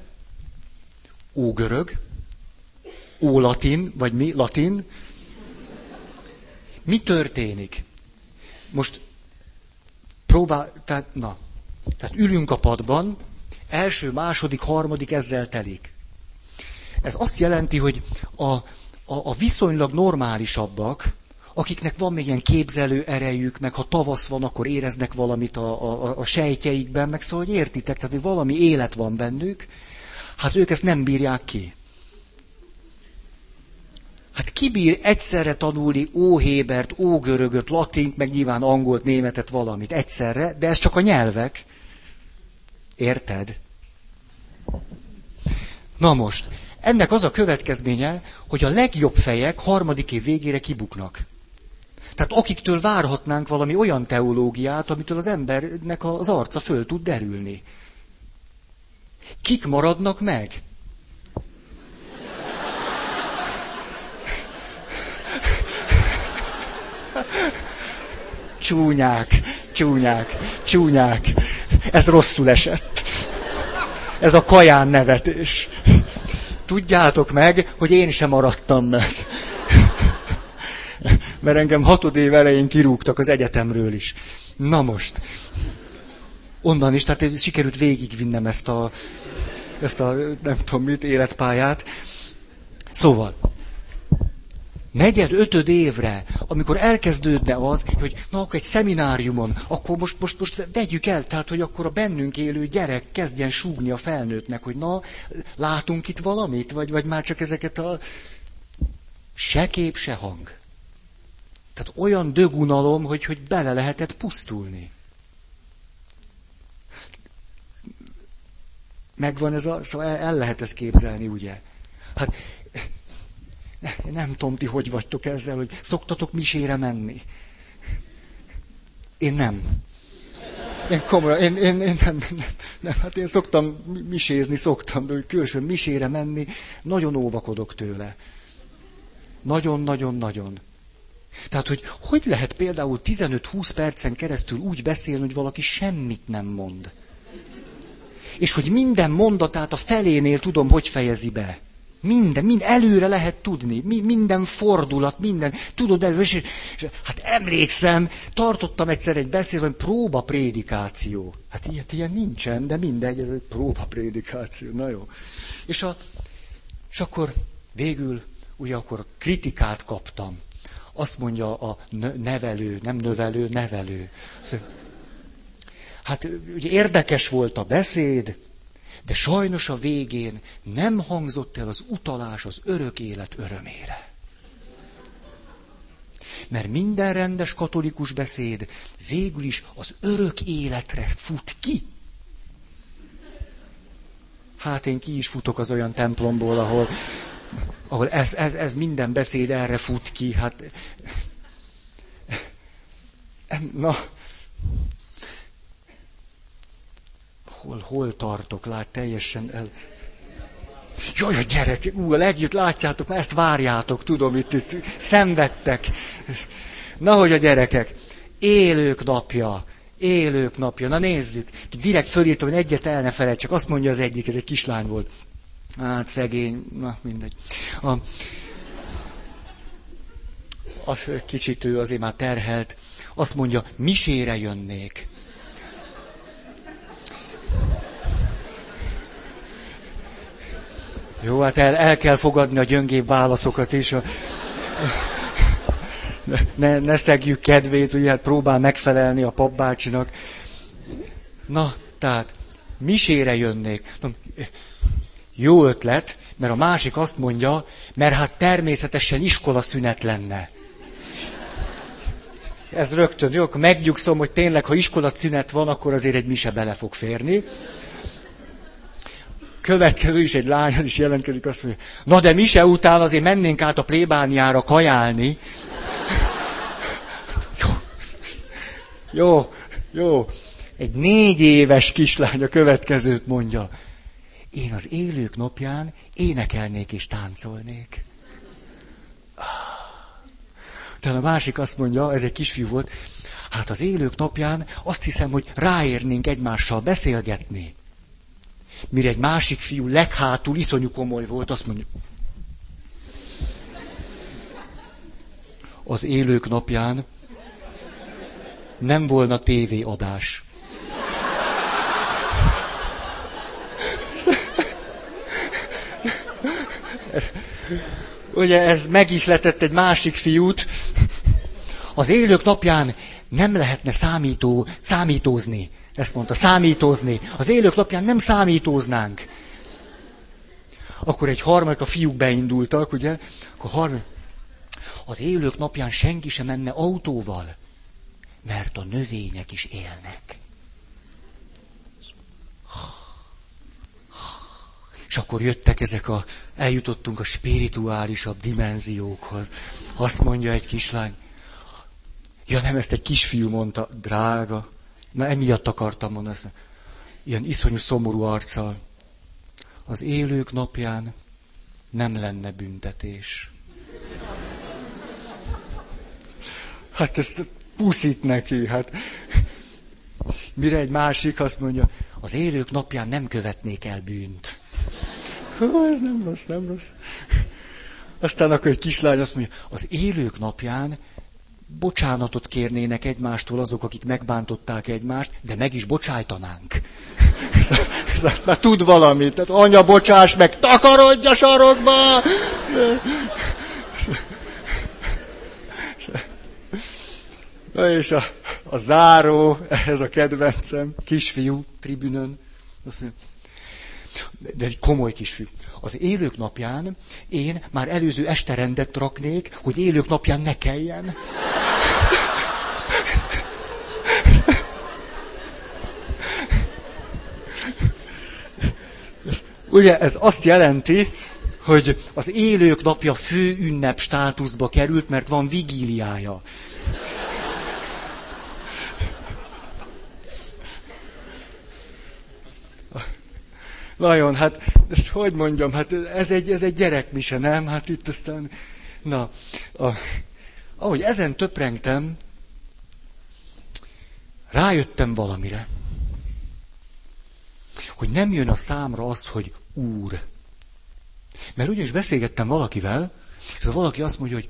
[1.33, 1.99] ógörög,
[3.19, 4.85] ólatin, vagy mi, latin.
[6.83, 7.83] Mi történik?
[8.69, 9.01] Most
[10.25, 11.37] próbál, tehát, na,
[11.97, 13.17] tehát ülünk a padban,
[13.69, 15.93] első, második, harmadik ezzel telik.
[17.01, 18.01] Ez azt jelenti, hogy
[18.35, 18.63] a, a,
[19.05, 21.13] a viszonylag normálisabbak,
[21.53, 26.17] akiknek van még ilyen képzelő erejük, meg ha tavasz van, akkor éreznek valamit a, a,
[26.17, 29.67] a sejtjeikben, meg szóval, hogy értitek, tehát hogy valami élet van bennük,
[30.37, 31.73] hát ők ezt nem bírják ki.
[34.33, 40.67] Hát ki bír egyszerre tanulni óhébert, ógörögöt, latint, meg nyilván angolt, németet, valamit egyszerre, de
[40.67, 41.63] ez csak a nyelvek.
[42.95, 43.57] Érted?
[45.97, 46.49] Na most,
[46.79, 51.19] ennek az a következménye, hogy a legjobb fejek harmadik év végére kibuknak.
[52.15, 57.63] Tehát akiktől várhatnánk valami olyan teológiát, amitől az embernek az arca föl tud derülni.
[59.41, 60.51] Kik maradnak meg?
[68.57, 69.41] Csúnyák,
[69.71, 71.27] csúnyák, csúnyák.
[71.91, 73.03] Ez rosszul esett.
[74.19, 75.69] Ez a kaján nevetés.
[76.65, 79.03] Tudjátok meg, hogy én sem maradtam meg
[81.43, 84.15] mert engem hatod év elején kirúgtak az egyetemről is.
[84.55, 85.21] Na most,
[86.61, 88.91] onnan is, tehát sikerült végigvinnem ezt a,
[89.81, 91.83] ezt a nem tudom mit, életpályát.
[92.93, 93.35] Szóval,
[94.91, 100.67] negyed, ötöd évre, amikor elkezdődne az, hogy na, akkor egy szemináriumon, akkor most, most, most
[100.73, 105.01] vegyük el, tehát, hogy akkor a bennünk élő gyerek kezdjen súgni a felnőttnek, hogy na,
[105.55, 107.99] látunk itt valamit, vagy, vagy már csak ezeket a
[109.35, 110.61] se kép, se hang.
[111.73, 114.91] Tehát olyan dögunalom, hogy, hogy bele lehetett pusztulni.
[119.15, 121.61] Megvan ez a, szóval el, lehet ezt képzelni, ugye?
[122.15, 122.35] Hát
[124.11, 127.21] nem tudom, ti hogy vagytok ezzel, hogy szoktatok misére menni.
[129.17, 129.81] Én nem.
[130.91, 132.45] én komolyan, én, én, én nem, nem,
[132.79, 133.65] nem, hát én szoktam
[134.09, 136.47] misézni, szoktam, de külsőn misére menni,
[136.81, 138.15] nagyon óvakodok tőle.
[139.41, 140.59] Nagyon-nagyon-nagyon.
[141.49, 146.91] Tehát, hogy hogy lehet például 15-20 percen keresztül úgy beszélni, hogy valaki semmit nem mond.
[148.39, 151.59] És hogy minden mondatát a felénél tudom, hogy fejezi be.
[152.01, 158.09] Minden, mind előre lehet tudni, mi, minden fordulat, minden, tudod elő, és, és, hát emlékszem,
[158.33, 161.33] tartottam egyszer egy beszélő, próba prédikáció.
[161.49, 165.07] Hát ilyet ilyen nincsen, de mindegy, ez egy próba prédikáció, na jó.
[165.65, 165.97] És, a,
[166.91, 167.33] és akkor
[167.71, 168.21] végül,
[168.57, 170.39] ugye akkor kritikát kaptam.
[170.93, 171.77] Azt mondja a
[172.15, 174.09] nevelő, nem növelő, nevelő.
[176.03, 178.37] Hát ugye érdekes volt a beszéd,
[179.05, 184.11] de sajnos a végén nem hangzott el az utalás az örök élet örömére.
[186.47, 188.67] Mert minden rendes katolikus beszéd
[189.09, 191.85] végül is az örök életre fut ki.
[194.57, 196.87] Hát én ki is futok az olyan templomból, ahol,
[197.93, 200.33] ahol ez, ez, ez minden beszéd erre fut ki.
[200.33, 200.63] Hát,
[203.73, 203.95] na,
[207.49, 209.65] hol, hol tartok, lát, teljesen el...
[211.15, 215.87] Jaj, a gyerek, ú, a legjött, látjátok, ezt várjátok, tudom, itt, itt szenvedtek.
[216.97, 217.93] Na, hogy a gyerekek,
[218.39, 219.65] élők napja,
[219.97, 221.49] élők napja, na nézzük.
[221.81, 224.87] Direkt fölírtam, hogy egyet el ne felejt, csak azt mondja az egyik, ez egy kislány
[224.87, 225.09] volt.
[225.77, 227.33] Hát szegény, na mindegy.
[227.81, 227.93] A,
[230.85, 232.77] az kicsit ő azért már terhelt.
[233.15, 235.07] Azt mondja, misére jönnék.
[241.21, 243.91] Jó, hát el, el kell fogadni a gyöngébb válaszokat is.
[243.91, 244.03] A...
[246.55, 250.09] Ne, ne szegjük kedvét, ugye hát próbál megfelelni a papbácsinak.
[251.45, 252.33] Na, tehát,
[252.77, 253.91] misére jönnék.
[255.35, 257.65] Jó ötlet, mert a másik azt mondja,
[257.95, 260.49] mert hát természetesen iskola szünet lenne.
[262.69, 266.51] Ez rögtön, jó, akkor megnyugszom, hogy tényleg, ha iskola szünet van, akkor azért egy mise
[266.51, 267.43] bele fog férni
[269.63, 273.61] következő is egy lány, is jelentkezik, azt mondja, na de mi se után azért mennénk
[273.61, 275.37] át a plébániára kajálni.
[277.61, 277.69] Jó,
[279.11, 279.49] jó,
[279.91, 280.25] jó.
[280.77, 283.69] Egy négy éves kislány a következőt mondja.
[284.53, 288.03] Én az élők napján énekelnék és táncolnék.
[290.99, 292.89] Tehát a másik azt mondja, ez egy kisfiú volt,
[293.49, 297.75] hát az élők napján azt hiszem, hogy ráérnénk egymással beszélgetni.
[298.89, 301.85] Mire egy másik fiú leghátul iszonyú komoly volt, azt mondja,
[305.83, 307.05] az élők napján
[308.77, 310.43] nem volna tévéadás.
[318.33, 320.65] Ugye ez megihletett egy másik fiút.
[321.95, 322.95] Az élők napján
[323.29, 325.69] nem lehetne számító, számítózni.
[325.95, 327.19] Ezt mondta, számítózni.
[327.37, 329.27] Az élők lapján nem számítóznánk.
[330.99, 333.17] Akkor egy harmadik, a fiúk beindultak, ugye?
[333.57, 334.03] Akkor harmadik.
[335.05, 337.55] Az élők napján senki sem menne autóval,
[338.47, 340.21] mert a növények is élnek.
[345.13, 349.47] És akkor jöttek ezek a, eljutottunk a spirituálisabb dimenziókhoz.
[349.95, 351.13] Azt mondja egy kislány,
[352.47, 354.69] ja nem, ezt egy kisfiú mondta, drága,
[355.11, 356.47] Na emiatt akartam mondani ezt.
[357.23, 358.75] Ilyen iszonyú szomorú arccal.
[359.85, 361.13] Az élők napján
[361.89, 363.51] nem lenne büntetés.
[366.91, 368.91] Hát ezt puszít neki, hát.
[370.53, 371.89] Mire egy másik azt mondja,
[372.19, 374.61] az élők napján nem követnék el bűnt.
[375.71, 376.87] Hú, ez nem rossz, nem rossz.
[378.19, 380.97] Aztán akkor egy kislány azt mondja, az élők napján
[381.79, 386.81] bocsánatot kérnének egymástól azok, akik megbántották egymást, de meg is bocsájtanánk.
[388.45, 389.33] Már tud valamit.
[389.33, 391.91] Tehát anya, bocsáss meg, takarodj a sarokba!
[397.73, 398.23] Na és a,
[398.63, 402.39] a záró, ez a kedvencem, kisfiú, tribünön,
[402.85, 403.19] azt mondja,
[404.55, 405.45] de egy komoly kisfiú.
[405.81, 406.97] Az élők napján
[407.29, 411.15] én már előző este rendet raknék, hogy élők napján ne kelljen.
[419.69, 421.09] Ugye ez azt jelenti,
[421.65, 426.41] hogy az élők napja fő ünnep státuszba került, mert van vigíliája.
[434.07, 437.67] Nagyon, hát, ezt hogy mondjam, hát ez egy, ez egy gyerekmise, nem?
[437.67, 438.49] Hát itt aztán,
[439.01, 439.31] na,
[439.77, 439.89] a,
[440.75, 442.17] ahogy ezen töprengtem,
[444.49, 445.67] rájöttem valamire.
[447.87, 450.21] Hogy nem jön a számra az, hogy úr.
[451.55, 453.11] Mert ugyanis beszélgettem valakivel,
[453.59, 454.49] és az valaki azt mondja, hogy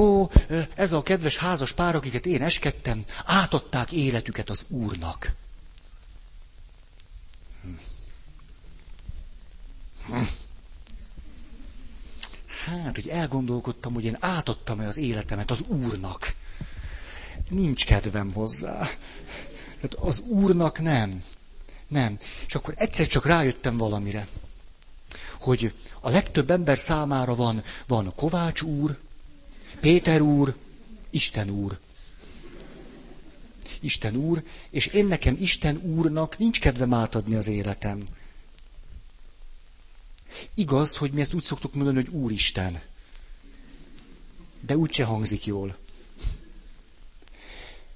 [0.00, 0.30] ó,
[0.74, 5.32] ez a kedves házas pár, akiket én eskedtem, átadták életüket az úrnak.
[12.66, 16.34] Hát, hogy elgondolkodtam, hogy én átadtam-e az életemet az úrnak.
[17.48, 18.78] Nincs kedvem hozzá.
[19.74, 21.22] Tehát az úrnak nem.
[21.88, 22.18] Nem.
[22.46, 24.28] És akkor egyszer csak rájöttem valamire,
[25.40, 28.98] hogy a legtöbb ember számára van, van Kovács úr,
[29.80, 30.56] Péter úr,
[31.10, 31.78] Isten úr.
[33.80, 38.02] Isten úr, és én nekem Isten úrnak nincs kedvem átadni az életem.
[40.54, 42.80] Igaz, hogy mi ezt úgy szoktuk mondani, hogy Úristen.
[44.60, 45.76] De úgyse hangzik jól.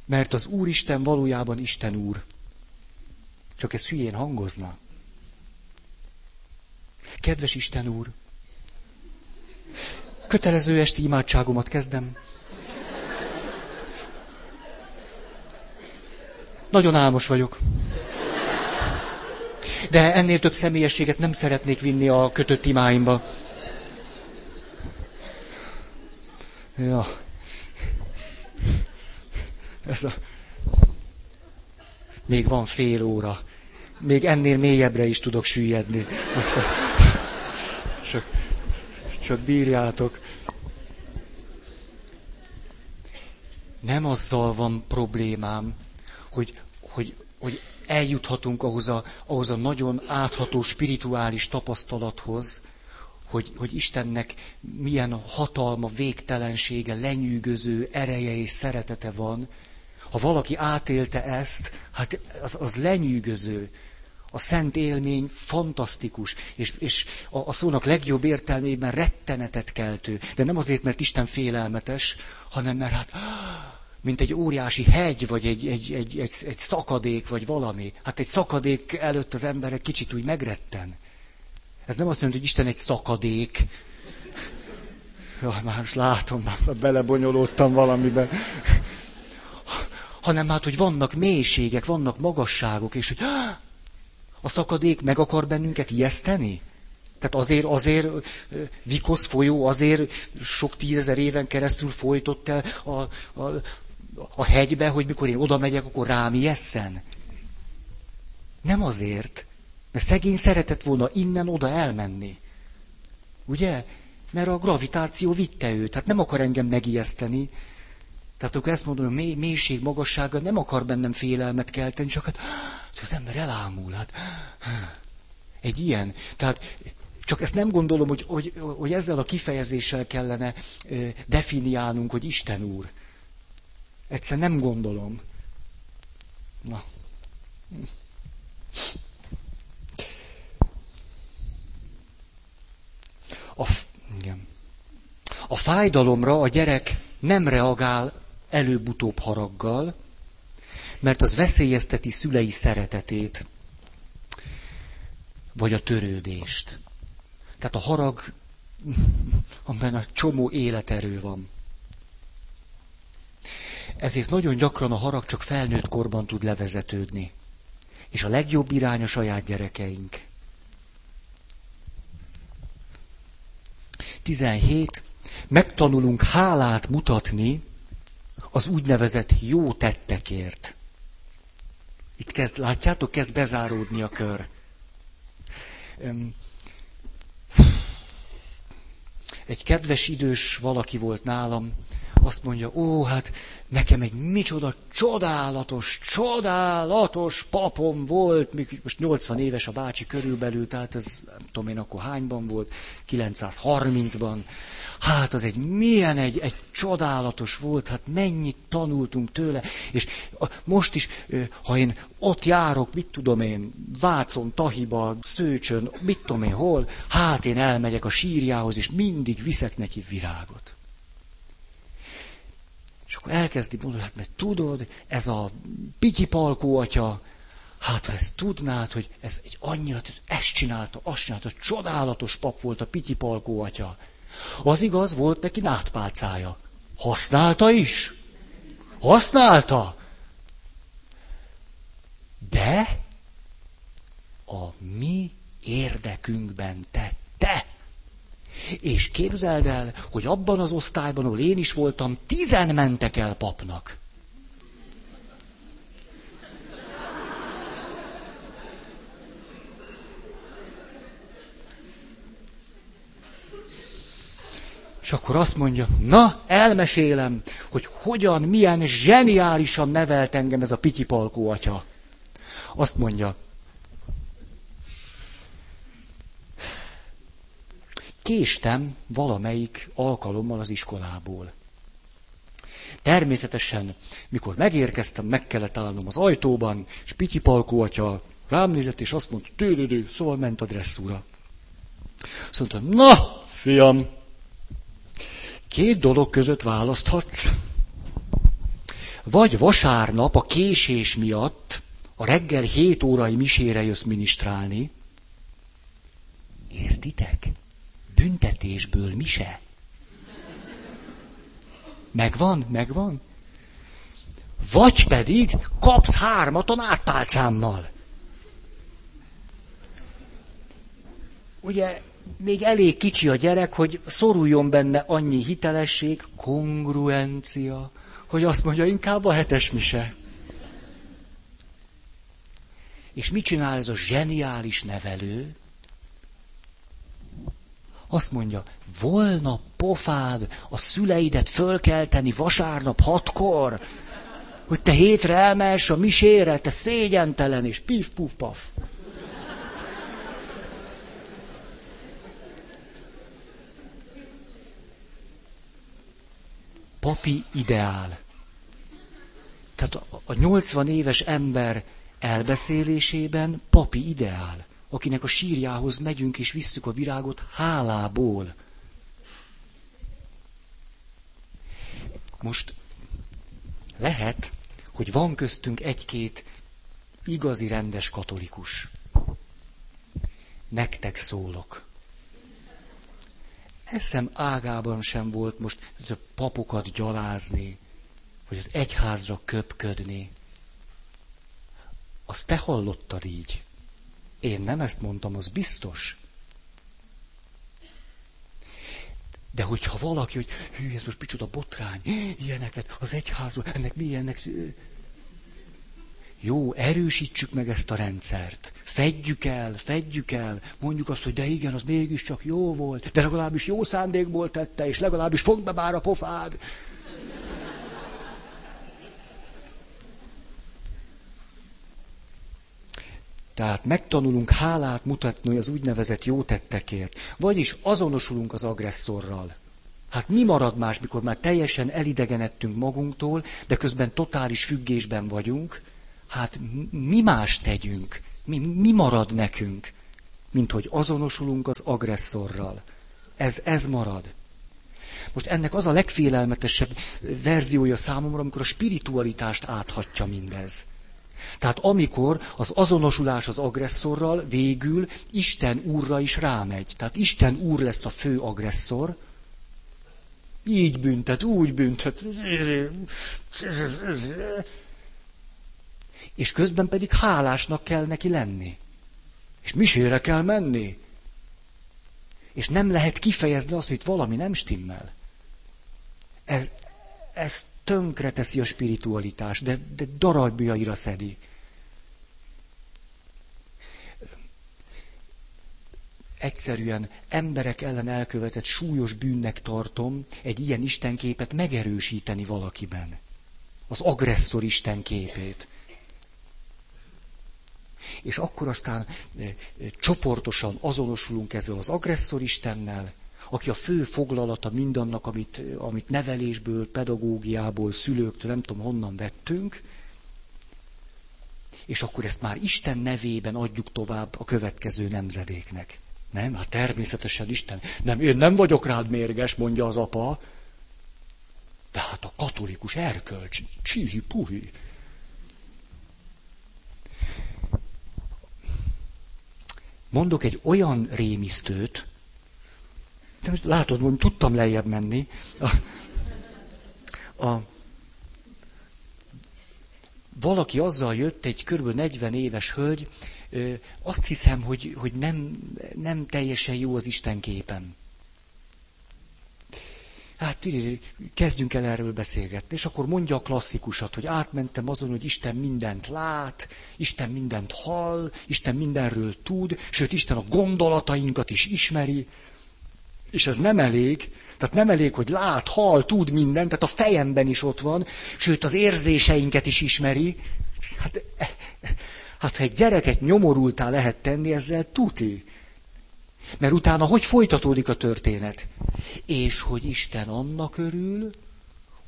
[0.05, 2.25] Mert az Úristen valójában Isten Úr.
[3.57, 4.79] Csak ez hülyén hangozna.
[7.21, 8.11] Kedves Isten Úr,
[10.27, 12.17] kötelező esti imádságomat kezdem.
[16.71, 17.59] Nagyon álmos vagyok.
[19.91, 23.23] De ennél több személyességet nem szeretnék vinni a kötött imáimba.
[26.77, 27.07] Ja.
[29.87, 30.13] Ez a...
[32.27, 33.41] Még van fél óra.
[33.99, 36.07] Még ennél mélyebbre is tudok süllyedni.
[38.11, 38.27] Csak,
[39.23, 40.19] csak bírjátok.
[43.81, 45.75] Nem azzal van problémám,
[46.31, 47.61] hogy, hogy, hogy
[47.91, 52.63] eljuthatunk ahhoz a, ahhoz a nagyon átható spirituális tapasztalathoz,
[53.25, 59.49] hogy, hogy Istennek milyen hatalma, végtelensége, lenyűgöző ereje és szeretete van.
[60.11, 63.71] Ha valaki átélte ezt, hát az, az lenyűgöző.
[64.33, 70.21] A szent élmény fantasztikus, és, és a, a szónak legjobb értelmében rettenetet keltő.
[70.37, 72.17] De nem azért, mert Isten félelmetes,
[72.51, 73.11] hanem mert hát
[74.01, 77.93] mint egy óriási hegy, vagy egy, egy, egy, egy, egy szakadék, vagy valami.
[78.03, 80.97] Hát egy szakadék előtt az ember egy kicsit úgy megretten.
[81.87, 83.59] Ez nem azt jelenti, hogy Isten egy szakadék.
[85.43, 88.29] Ja, már most látom, már belebonyolódtam valamiben.
[90.23, 93.19] Hanem hát, hogy vannak mélységek, vannak magasságok, és hogy
[94.41, 96.61] a szakadék meg akar bennünket ijeszteni?
[97.21, 98.07] Tehát azért, azért
[98.83, 102.91] Vikosz folyó, azért sok tízezer éven keresztül folytott el a,
[103.41, 103.51] a,
[104.37, 107.03] a hegybe, hogy mikor én oda megyek, akkor rám ijesszen.
[108.61, 109.47] Nem azért,
[109.93, 112.39] mert szegény szeretett volna innen oda elmenni.
[113.45, 113.85] Ugye?
[114.31, 117.49] Mert a gravitáció vitte őt, tehát nem akar engem megijeszteni.
[118.37, 122.39] Tehát akkor ezt mondom, hogy mély, mélység, magassága nem akar bennem félelmet kelteni, csak hát,
[122.91, 123.93] hogy az ember elámul.
[123.93, 124.13] Hát,
[125.61, 126.15] egy ilyen.
[126.37, 126.77] Tehát
[127.25, 130.55] csak ezt nem gondolom, hogy, hogy, hogy ezzel a kifejezéssel kellene
[131.27, 132.91] definiálnunk, hogy Isten úr.
[134.11, 135.21] Egyszer nem gondolom.
[136.61, 136.85] Na.
[143.57, 143.71] A,
[144.19, 144.47] igen.
[145.49, 148.13] a fájdalomra a gyerek nem reagál
[148.49, 149.95] előbb-utóbb haraggal,
[151.01, 153.45] mert az veszélyezteti szülei szeretetét,
[155.53, 156.79] vagy a törődést.
[157.59, 158.23] Tehát a harag,
[159.65, 161.49] amiben a csomó életerő van.
[163.97, 167.33] Ezért nagyon gyakran a harag csak felnőtt korban tud levezetődni.
[168.09, 170.21] És a legjobb irány a saját gyerekeink.
[174.23, 175.03] 17.
[175.49, 177.63] Megtanulunk hálát mutatni
[178.51, 180.75] az úgynevezett jó tettekért.
[182.17, 184.47] Itt kezd, látjátok, kezd bezáródni a kör.
[189.47, 191.73] Egy kedves idős valaki volt nálam,
[192.23, 193.33] azt mondja, ó, hát
[193.69, 201.21] nekem egy micsoda csodálatos, csodálatos papom volt, most 80 éves a bácsi körülbelül, tehát ez
[201.27, 202.73] nem tudom én akkor hányban volt,
[203.11, 204.37] 930-ban.
[205.01, 209.63] Hát az egy milyen egy, egy csodálatos volt, hát mennyit tanultunk tőle,
[209.93, 210.07] és
[210.65, 211.09] most is,
[211.65, 217.45] ha én ott járok, mit tudom én, Vácon, Tahiba, Szőcsön, mit tudom én hol, hát
[217.45, 220.75] én elmegyek a sírjához, és mindig viszek neki virágot.
[223.11, 225.51] És akkor elkezdi mondani, hát mert tudod, ez a
[225.99, 227.21] Pityi Palkó atya,
[227.81, 232.81] Hát, ha ezt tudnád, hogy ez egy annyira, ezt csinálta, azt csinálta, csodálatos pap volt
[232.81, 233.97] a Pityi Palkó atya.
[234.63, 236.59] Az igaz, volt neki nátpálcája.
[236.97, 238.13] Használta is.
[239.01, 239.97] Használta.
[242.51, 243.01] De
[244.47, 245.31] a mi
[245.61, 247.67] érdekünkben tette.
[248.81, 253.99] És képzeld el, hogy abban az osztályban, ahol én is voltam, tizen mentek el papnak.
[265.03, 271.51] És akkor azt mondja, na, elmesélem, hogy hogyan, milyen zseniálisan nevelt engem ez a pityipalkó
[271.51, 271.85] atya.
[272.75, 273.37] Azt mondja,
[278.31, 281.53] késtem valamelyik alkalommal az iskolából.
[283.03, 283.95] Természetesen,
[284.29, 289.49] mikor megérkeztem, meg kellett állnom az ajtóban, és pityipalkó atya rám nézett, és azt mondta,
[289.57, 291.25] tőrödő, szóval ment a dresszúra.
[292.51, 294.07] Azt mondta, na, fiam,
[295.69, 297.51] Két dolog között választhatsz.
[299.25, 301.83] Vagy vasárnap a késés miatt
[302.15, 304.91] a reggel 7 órai misére jössz minisztrálni.
[306.73, 307.49] Értitek?
[308.23, 309.61] Büntetésből mise.
[312.11, 312.67] Megvan?
[312.69, 313.21] Megvan?
[314.73, 317.89] Vagy pedig kapsz hármat a nátpálcámmal.
[321.61, 322.03] Ugye
[322.37, 327.91] még elég kicsi a gyerek, hogy szoruljon benne annyi hitelesség, kongruencia,
[328.27, 330.15] hogy azt mondja, inkább a hetes mise.
[333.13, 335.55] És mit csinál ez a zseniális nevelő?
[338.13, 338.63] Azt mondja,
[339.01, 343.81] volna pofád a szüleidet fölkelteni vasárnap hatkor,
[344.67, 348.65] hogy te hétre elmehess a misére, te szégyentelen, és pif, puf, paf.
[357.01, 358.19] papi ideál.
[359.75, 359.95] Tehát
[360.25, 361.85] a 80 éves ember
[362.19, 368.55] elbeszélésében papi ideál, akinek a sírjához megyünk és visszük a virágot hálából.
[372.41, 372.75] Most
[373.97, 374.53] lehet,
[374.91, 376.45] hogy van köztünk egy-két
[377.25, 378.89] igazi rendes katolikus.
[380.69, 381.89] Nektek szólok
[383.93, 387.79] eszem ágában sem volt most a papokat gyalázni,
[388.49, 390.31] vagy az egyházra köpködni.
[392.25, 393.65] Azt te hallottad így.
[394.41, 396.19] Én nem ezt mondtam, az biztos.
[399.51, 402.01] De hogyha valaki, hogy hű, ez most micsoda botrány,
[402.39, 404.49] ilyeneket az egyházról, ennek milyennek,
[406.41, 408.73] jó, erősítsük meg ezt a rendszert.
[408.83, 413.67] Fedjük el, fedjük el, mondjuk azt, hogy de igen, az mégiscsak jó volt, de legalábbis
[413.67, 416.59] jó szándékból tette, és legalábbis fogd be már a pofád.
[423.61, 427.19] Tehát megtanulunk hálát mutatni az úgynevezett jó tettekért.
[427.39, 429.55] Vagyis azonosulunk az agresszorral.
[430.11, 435.83] Hát mi marad más, mikor már teljesen elidegenedtünk magunktól, de közben totális függésben vagyunk,
[436.29, 439.93] hát mi más tegyünk, mi, mi marad nekünk,
[440.51, 442.83] mint hogy azonosulunk az agresszorral.
[443.37, 444.35] Ez, ez marad.
[445.33, 446.97] Most ennek az a legfélelmetesebb
[447.43, 450.85] verziója számomra, amikor a spiritualitást áthatja mindez.
[451.59, 456.93] Tehát amikor az azonosulás az agresszorral végül Isten úrra is rámegy.
[456.97, 459.17] Tehát Isten úr lesz a fő agresszor,
[460.67, 462.25] így büntet, úgy büntet
[466.35, 468.79] és közben pedig hálásnak kell neki lenni.
[469.63, 470.99] És misére kell menni.
[472.53, 475.13] És nem lehet kifejezni azt, hogy valami nem stimmel.
[476.45, 476.71] Ez,
[477.41, 481.37] ez tönkre teszi a spiritualitás, de, de darabjaira szedi.
[486.39, 493.19] Egyszerűen emberek ellen elkövetett súlyos bűnnek tartom egy ilyen istenképet megerősíteni valakiben.
[493.89, 495.69] Az agresszor istenképét
[498.23, 499.07] és akkor aztán
[499.39, 499.55] e, e,
[500.01, 503.13] csoportosan azonosulunk ezzel az agresszor Istennel,
[503.51, 509.83] aki a fő foglalata mindannak, amit, amit nevelésből, pedagógiából, szülőktől, nem tudom honnan vettünk,
[511.87, 515.99] és akkor ezt már Isten nevében adjuk tovább a következő nemzedéknek.
[516.31, 516.55] Nem?
[516.55, 517.81] Hát természetesen Isten.
[518.03, 520.41] Nem, én nem vagyok rád mérges, mondja az apa.
[521.93, 524.71] De hát a katolikus erkölcs, csihi puhi.
[530.11, 532.07] mondok egy olyan rémisztőt,
[533.43, 535.29] de most látod, mondjuk tudtam lejjebb menni.
[535.59, 535.71] A,
[537.47, 537.63] a,
[540.41, 541.95] valaki azzal jött, egy kb.
[541.95, 543.09] 40 éves hölgy,
[544.03, 545.59] azt hiszem, hogy, hogy nem,
[545.95, 547.95] nem teljesen jó az Isten képen.
[550.41, 550.67] Hát
[551.35, 552.77] kezdjünk el erről beszélgetni.
[552.77, 558.31] És akkor mondja a klasszikusat, hogy átmentem azon, hogy Isten mindent lát, Isten mindent hall,
[558.47, 562.27] Isten mindenről tud, sőt, Isten a gondolatainkat is ismeri.
[563.31, 567.47] És ez nem elég, tehát nem elég, hogy lát, hall, tud mindent, tehát a fejemben
[567.47, 568.07] is ott van,
[568.39, 570.37] sőt az érzéseinket is ismeri.
[570.99, 571.25] Hát,
[572.39, 575.45] hát ha egy gyereket nyomorultá lehet tenni, ezzel tuti.
[576.59, 578.67] Mert utána hogy folytatódik a történet?
[579.27, 581.31] És hogy Isten annak örül,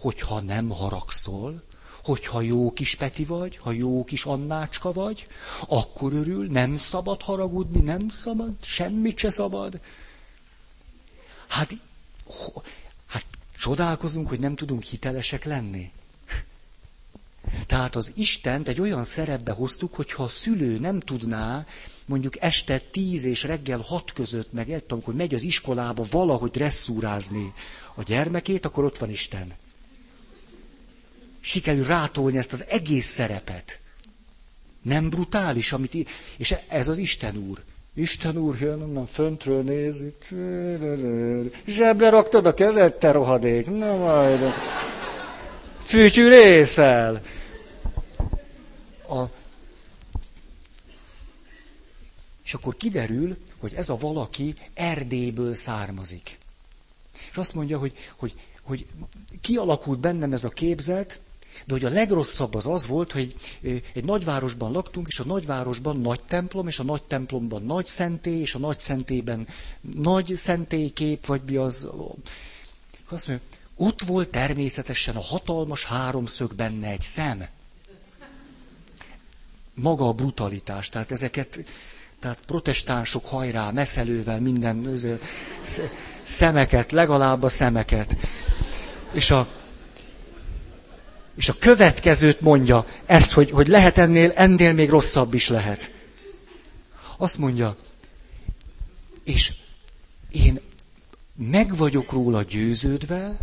[0.00, 1.62] hogyha nem haragszol,
[2.04, 5.26] hogyha jó kis Peti vagy, ha jó kis Annácska vagy,
[5.68, 9.80] akkor örül, nem szabad haragudni, nem szabad, semmit se szabad.
[11.52, 11.72] Hát,
[13.06, 13.24] hát
[13.58, 15.90] csodálkozunk, hogy nem tudunk hitelesek lenni.
[17.66, 21.66] Tehát az Istent egy olyan szerepbe hoztuk, hogyha a szülő nem tudná,
[22.04, 27.54] mondjuk este tíz és reggel hat között, meg egy amikor megy az iskolába valahogy dresszúrázni
[27.94, 29.52] a gyermekét, akkor ott van Isten.
[31.40, 33.80] Sikerül rátolni ezt az egész szerepet.
[34.82, 36.10] Nem brutális, amit...
[36.36, 37.62] És ez az Isten úr.
[37.94, 40.30] Isten úr jön onnan föntről néz, itt,
[42.10, 44.40] raktad a kezed, te rohadék, na majd.
[45.78, 46.28] Fűtyű.
[49.08, 49.22] A...
[52.44, 56.38] És akkor kiderül, hogy ez a valaki Erdélyből származik.
[57.30, 58.86] És azt mondja, hogy, hogy, hogy
[59.40, 61.20] kialakult bennem ez a képzet,
[61.64, 63.34] de hogy a legrosszabb az az volt, hogy
[63.92, 68.54] egy nagyvárosban laktunk, és a nagyvárosban nagy templom, és a nagy templomban nagy szentély, és
[68.54, 69.46] a nagy szentélyben
[69.80, 71.88] nagy szentélykép, vagy mi az.
[73.08, 73.46] Azt mondja,
[73.76, 77.46] ott volt természetesen a hatalmas háromszög benne egy szem.
[79.74, 81.64] Maga a brutalitás, tehát ezeket,
[82.20, 84.98] tehát protestánsok hajrá, meszelővel, minden
[86.22, 88.16] szemeket, legalább a szemeket.
[89.12, 89.61] És a,
[91.34, 95.90] és a következőt mondja, ezt, hogy, hogy lehet ennél, ennél még rosszabb is lehet.
[97.16, 97.76] Azt mondja,
[99.24, 99.52] és
[100.30, 100.60] én
[101.36, 103.36] meg vagyok róla győződve,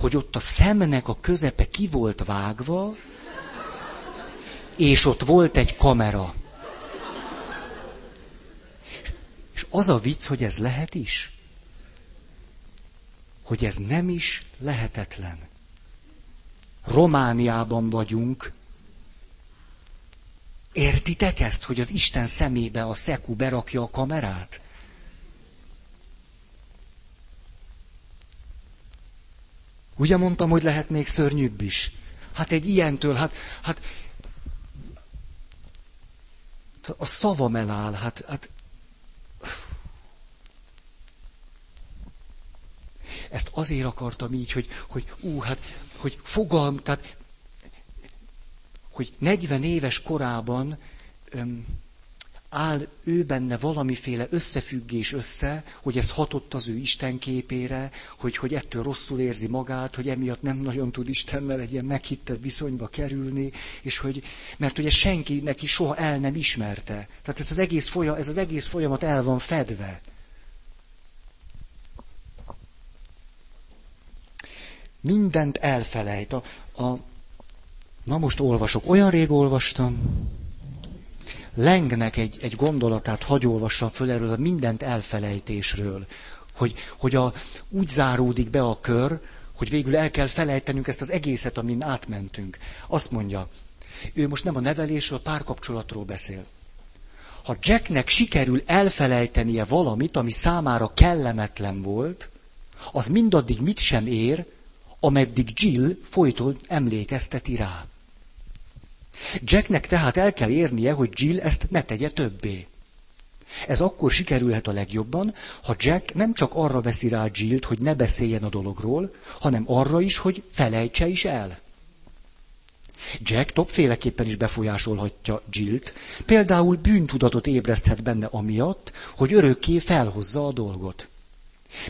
[0.00, 2.94] hogy ott a szemnek a közepe ki volt vágva,
[4.76, 6.34] és ott volt egy kamera.
[9.54, 11.30] És az a vicc, hogy ez lehet is.
[13.42, 15.38] Hogy ez nem is lehetetlen.
[16.86, 18.52] Romániában vagyunk.
[20.72, 24.60] Értitek ezt, hogy az Isten szemébe a szeku berakja a kamerát?
[29.96, 31.92] Ugye mondtam, hogy lehet még szörnyűbb is?
[32.32, 33.80] Hát egy ilyentől, hát, hát
[36.96, 38.50] a szavam eláll, hát, hát
[43.30, 45.58] Ezt azért akartam így, hogy, hogy ú, hát,
[45.96, 47.16] hogy fogalm, tehát,
[48.90, 50.78] hogy 40 éves korában
[51.30, 51.64] öm,
[52.48, 58.54] áll ő benne valamiféle összefüggés össze, hogy ez hatott az ő Isten képére, hogy, hogy
[58.54, 63.50] ettől rosszul érzi magát, hogy emiatt nem nagyon tud Istennel egy ilyen meghittett viszonyba kerülni,
[63.82, 64.22] és hogy,
[64.56, 67.08] mert ugye senki neki soha el nem ismerte.
[67.22, 70.00] Tehát ez az egész, folyam, ez az egész folyamat el van fedve.
[75.06, 76.32] Mindent elfelejt.
[76.32, 76.42] A,
[76.82, 76.98] a,
[78.04, 78.82] na most olvasok.
[78.86, 80.00] Olyan rég olvastam.
[81.54, 86.06] Lengnek egy, egy gondolatát hagy olvassam föl erről a mindent elfelejtésről.
[86.56, 87.32] Hogy, hogy a,
[87.68, 89.20] úgy záródik be a kör,
[89.56, 92.58] hogy végül el kell felejtenünk ezt az egészet, amin átmentünk.
[92.86, 93.48] Azt mondja,
[94.14, 96.44] ő most nem a nevelésről, a párkapcsolatról beszél.
[97.44, 102.30] Ha Jacknek sikerül elfelejtenie valamit, ami számára kellemetlen volt,
[102.92, 104.46] az mindaddig mit sem ér,
[105.06, 107.86] ameddig Jill folyton emlékezteti rá.
[109.44, 112.66] Jacknek tehát el kell érnie, hogy Jill ezt ne tegye többé.
[113.68, 117.94] Ez akkor sikerülhet a legjobban, ha Jack nem csak arra veszi rá Jillt, hogy ne
[117.94, 121.58] beszéljen a dologról, hanem arra is, hogy felejtse is el.
[123.20, 125.92] Jack többféleképpen is befolyásolhatja Jillt,
[126.24, 131.08] például bűntudatot ébreszthet benne amiatt, hogy örökké felhozza a dolgot.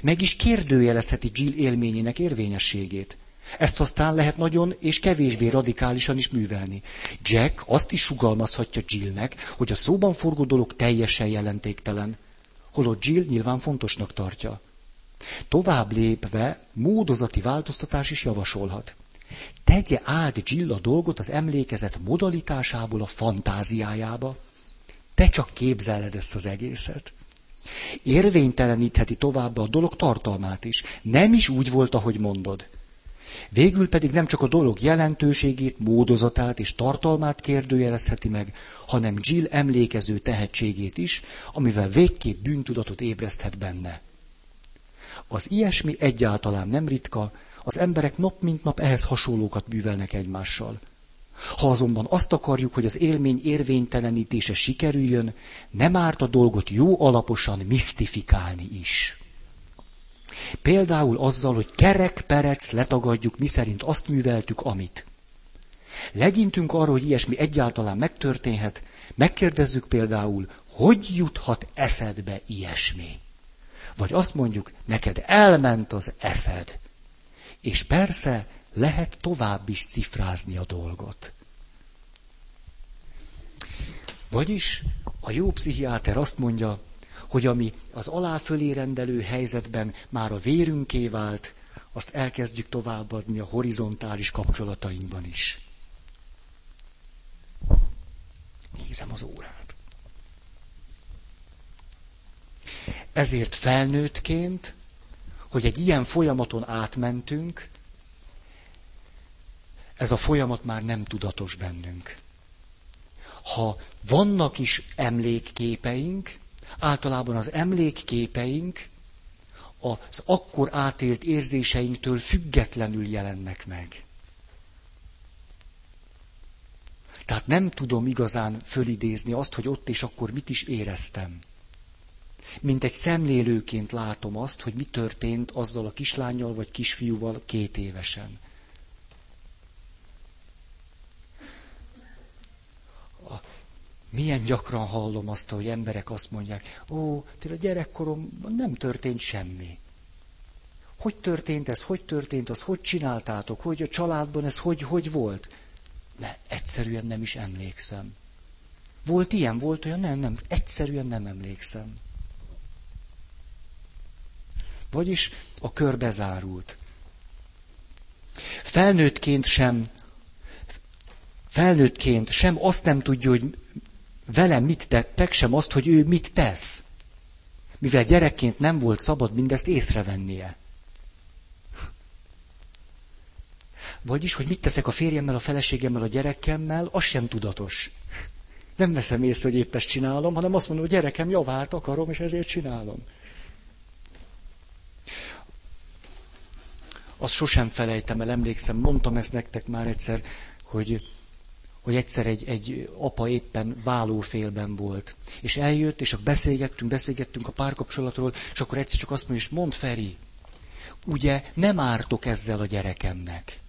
[0.02, 3.16] Meg is kérdőjelezheti Jill élményének érvényességét.
[3.58, 6.82] Ezt aztán lehet nagyon és kevésbé radikálisan is művelni.
[7.22, 12.16] Jack azt is sugalmazhatja Jillnek, hogy a szóban forgó dolog teljesen jelentéktelen,
[12.70, 14.60] holott Jill nyilván fontosnak tartja.
[15.48, 18.94] Tovább lépve módozati változtatás is javasolhat.
[19.64, 24.36] Tegye át Jill a dolgot az emlékezet modalitásából a fantáziájába.
[25.14, 27.12] Te csak képzeled ezt az egészet.
[28.02, 30.82] Érvénytelenítheti tovább a dolog tartalmát is.
[31.02, 32.66] Nem is úgy volt, ahogy mondod.
[33.48, 38.52] Végül pedig nem csak a dolog jelentőségét, módozatát és tartalmát kérdőjelezheti meg,
[38.86, 44.00] hanem Jill emlékező tehetségét is, amivel végképp bűntudatot ébreszthet benne.
[45.28, 50.78] Az ilyesmi egyáltalán nem ritka, az emberek nap mint nap ehhez hasonlókat művelnek egymással.
[51.56, 55.34] Ha azonban azt akarjuk, hogy az élmény érvénytelenítése sikerüljön,
[55.70, 59.18] nem árt a dolgot jó alaposan misztifikálni is.
[60.62, 65.06] Például azzal, hogy kerek perec letagadjuk, miszerint azt műveltük, amit.
[66.12, 68.82] Legyintünk arra, hogy ilyesmi egyáltalán megtörténhet,
[69.14, 73.18] megkérdezzük például, hogy juthat eszedbe ilyesmi.
[73.96, 76.78] Vagy azt mondjuk, neked elment az eszed.
[77.60, 78.46] És persze
[78.76, 81.32] lehet tovább is cifrázni a dolgot.
[84.30, 84.82] Vagyis
[85.20, 86.80] a jó pszichiáter azt mondja,
[87.28, 91.54] hogy ami az aláfölé rendelő helyzetben már a vérünké vált,
[91.92, 95.60] azt elkezdjük továbbadni a horizontális kapcsolatainkban is.
[98.78, 99.74] Nézem az órát.
[103.12, 104.74] Ezért felnőttként,
[105.48, 107.68] hogy egy ilyen folyamaton átmentünk,
[109.96, 112.16] ez a folyamat már nem tudatos bennünk.
[113.42, 113.78] Ha
[114.08, 116.38] vannak is emlékképeink,
[116.78, 118.88] általában az emlékképeink
[119.80, 124.04] az akkor átélt érzéseinktől függetlenül jelennek meg.
[127.24, 131.38] Tehát nem tudom igazán fölidézni azt, hogy ott és akkor mit is éreztem.
[132.60, 138.38] Mint egy szemlélőként látom azt, hogy mi történt azzal a kislányjal vagy kisfiúval két évesen.
[144.16, 149.78] Milyen gyakran hallom azt, hogy emberek azt mondják, ó, a gyerekkoromban nem történt semmi.
[150.98, 155.48] Hogy történt ez, hogy történt az, hogy csináltátok, hogy a családban ez hogy, hogy volt?
[156.18, 158.14] Ne, egyszerűen nem is emlékszem.
[159.06, 161.96] Volt ilyen, volt olyan, nem, nem, egyszerűen nem emlékszem.
[164.90, 166.78] Vagyis a kör bezárult.
[168.62, 169.88] Felnőttként sem,
[171.48, 173.54] felnőttként sem azt nem tudja, hogy
[174.26, 176.82] velem mit tettek, sem azt, hogy ő mit tesz.
[177.78, 180.56] Mivel gyerekként nem volt szabad mindezt észrevennie.
[184.02, 187.90] Vagyis, hogy mit teszek a férjemmel, a feleségemmel, a gyerekemmel, az sem tudatos.
[188.76, 192.20] Nem veszem észre, hogy épp ezt csinálom, hanem azt mondom, hogy gyerekem javát akarom, és
[192.20, 192.98] ezért csinálom.
[197.16, 200.20] Azt sosem felejtem el, emlékszem, mondtam ezt nektek már egyszer,
[200.62, 201.08] hogy
[201.86, 205.14] hogy egyszer egy, egy apa éppen válófélben volt.
[205.40, 209.52] És eljött, és akkor beszélgettünk, beszélgettünk a párkapcsolatról, és akkor egyszer csak azt mondja, és
[209.52, 210.16] mond Feri,
[211.04, 213.60] ugye nem ártok ezzel a gyerekemnek.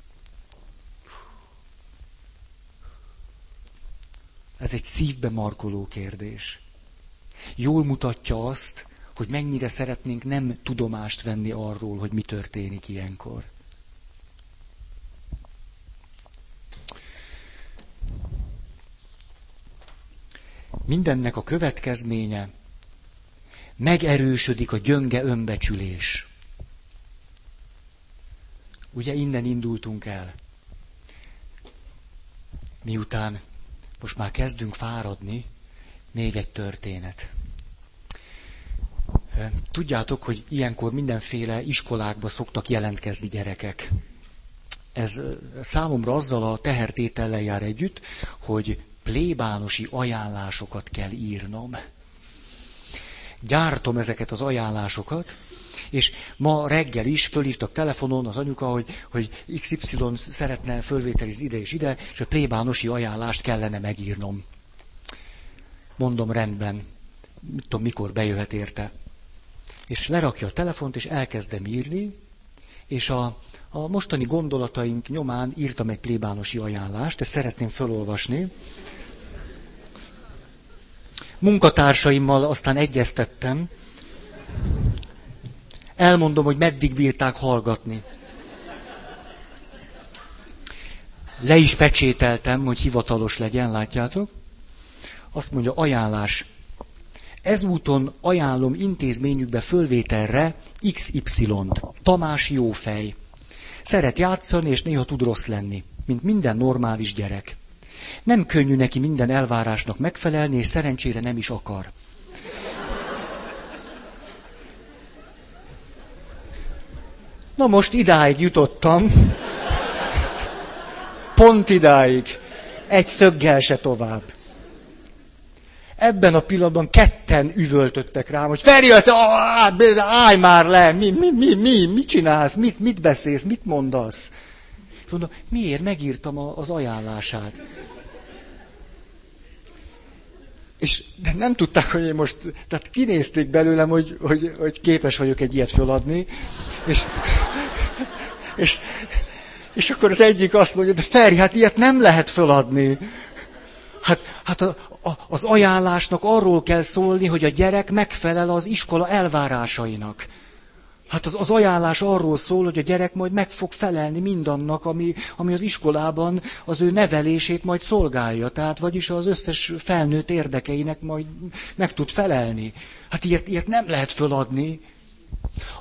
[4.57, 6.61] Ez egy szívbe markoló kérdés.
[7.55, 13.43] Jól mutatja azt, hogy mennyire szeretnénk nem tudomást venni arról, hogy mi történik ilyenkor.
[20.88, 22.50] Mindennek a következménye
[23.76, 26.28] megerősödik a gyönge önbecsülés.
[28.92, 30.34] Ugye innen indultunk el.
[32.84, 33.40] Miután
[34.00, 35.46] most már kezdünk fáradni,
[36.12, 37.30] még egy történet.
[39.72, 43.90] Tudjátok, hogy ilyenkor mindenféle iskolákba szoktak jelentkezni gyerekek.
[44.94, 45.22] Ez
[45.62, 48.02] számomra azzal a tehertétellel jár együtt,
[48.38, 51.76] hogy plébánosi ajánlásokat kell írnom.
[53.39, 55.38] Gyártom ezeket az ajánlásokat,
[55.89, 59.30] és ma reggel is fölhívtak telefonon az anyuka, hogy, hogy
[59.60, 64.43] XY szeretne fölvételizni ide és ide, és a plébánosi ajánlást kellene megírnom.
[65.95, 66.84] Mondom rendben,
[67.39, 68.91] mit tudom, mikor bejöhet érte.
[69.88, 72.14] És lerakja a telefont, és elkezdem írni,
[72.88, 73.38] és a,
[73.70, 78.51] a mostani gondolataink nyomán írtam egy plébánosi ajánlást, ezt szeretném felolvasni.
[81.40, 83.70] Munkatársaimmal aztán egyeztettem.
[85.96, 88.04] Elmondom, hogy meddig bírták hallgatni.
[91.40, 94.30] Le is pecsételtem, hogy hivatalos legyen, látjátok?
[95.32, 96.46] Azt mondja, ajánlás.
[97.42, 100.56] Ezúton ajánlom intézményükbe fölvételre
[100.94, 101.82] XY-t.
[102.04, 103.16] Tamás jófej.
[103.84, 107.56] Szeret játszani, és néha tud rossz lenni, mint minden normális gyerek.
[108.24, 111.91] Nem könnyű neki minden elvárásnak megfelelni, és szerencsére nem is akar.
[117.55, 119.11] Na most idáig jutottam.
[121.36, 122.26] Pont idáig.
[122.88, 124.22] Egy szöggel se tovább.
[125.95, 128.89] Ebben a pillanatban ketten üvöltöttek rám, hogy Feri,
[129.97, 134.32] állj már le, mi, mi, mi, mi, mit csinálsz, mit, mit beszélsz, mit mondasz?
[135.05, 137.61] És mondom, miért megírtam az ajánlását?
[140.80, 142.36] És de nem tudták, hogy én most,
[142.68, 146.28] tehát kinézték belőlem, hogy, hogy, hogy képes vagyok egy ilyet föladni,
[146.86, 147.04] és,
[148.56, 148.80] és,
[149.74, 152.98] és akkor az egyik azt mondja, de Feri, hát ilyet nem lehet föladni.
[154.02, 159.08] Hát, hát a, a, az ajánlásnak arról kell szólni, hogy a gyerek megfelel az iskola
[159.08, 160.26] elvárásainak.
[161.08, 165.14] Hát az, az ajánlás arról szól, hogy a gyerek majd meg fog felelni mindannak, ami,
[165.36, 168.47] ami az iskolában az ő nevelését majd szolgálja.
[168.47, 171.26] Tehát vagyis az összes felnőtt érdekeinek majd
[171.76, 172.74] meg tud felelni.
[173.10, 174.80] Hát ilyet, ilyet nem lehet föladni.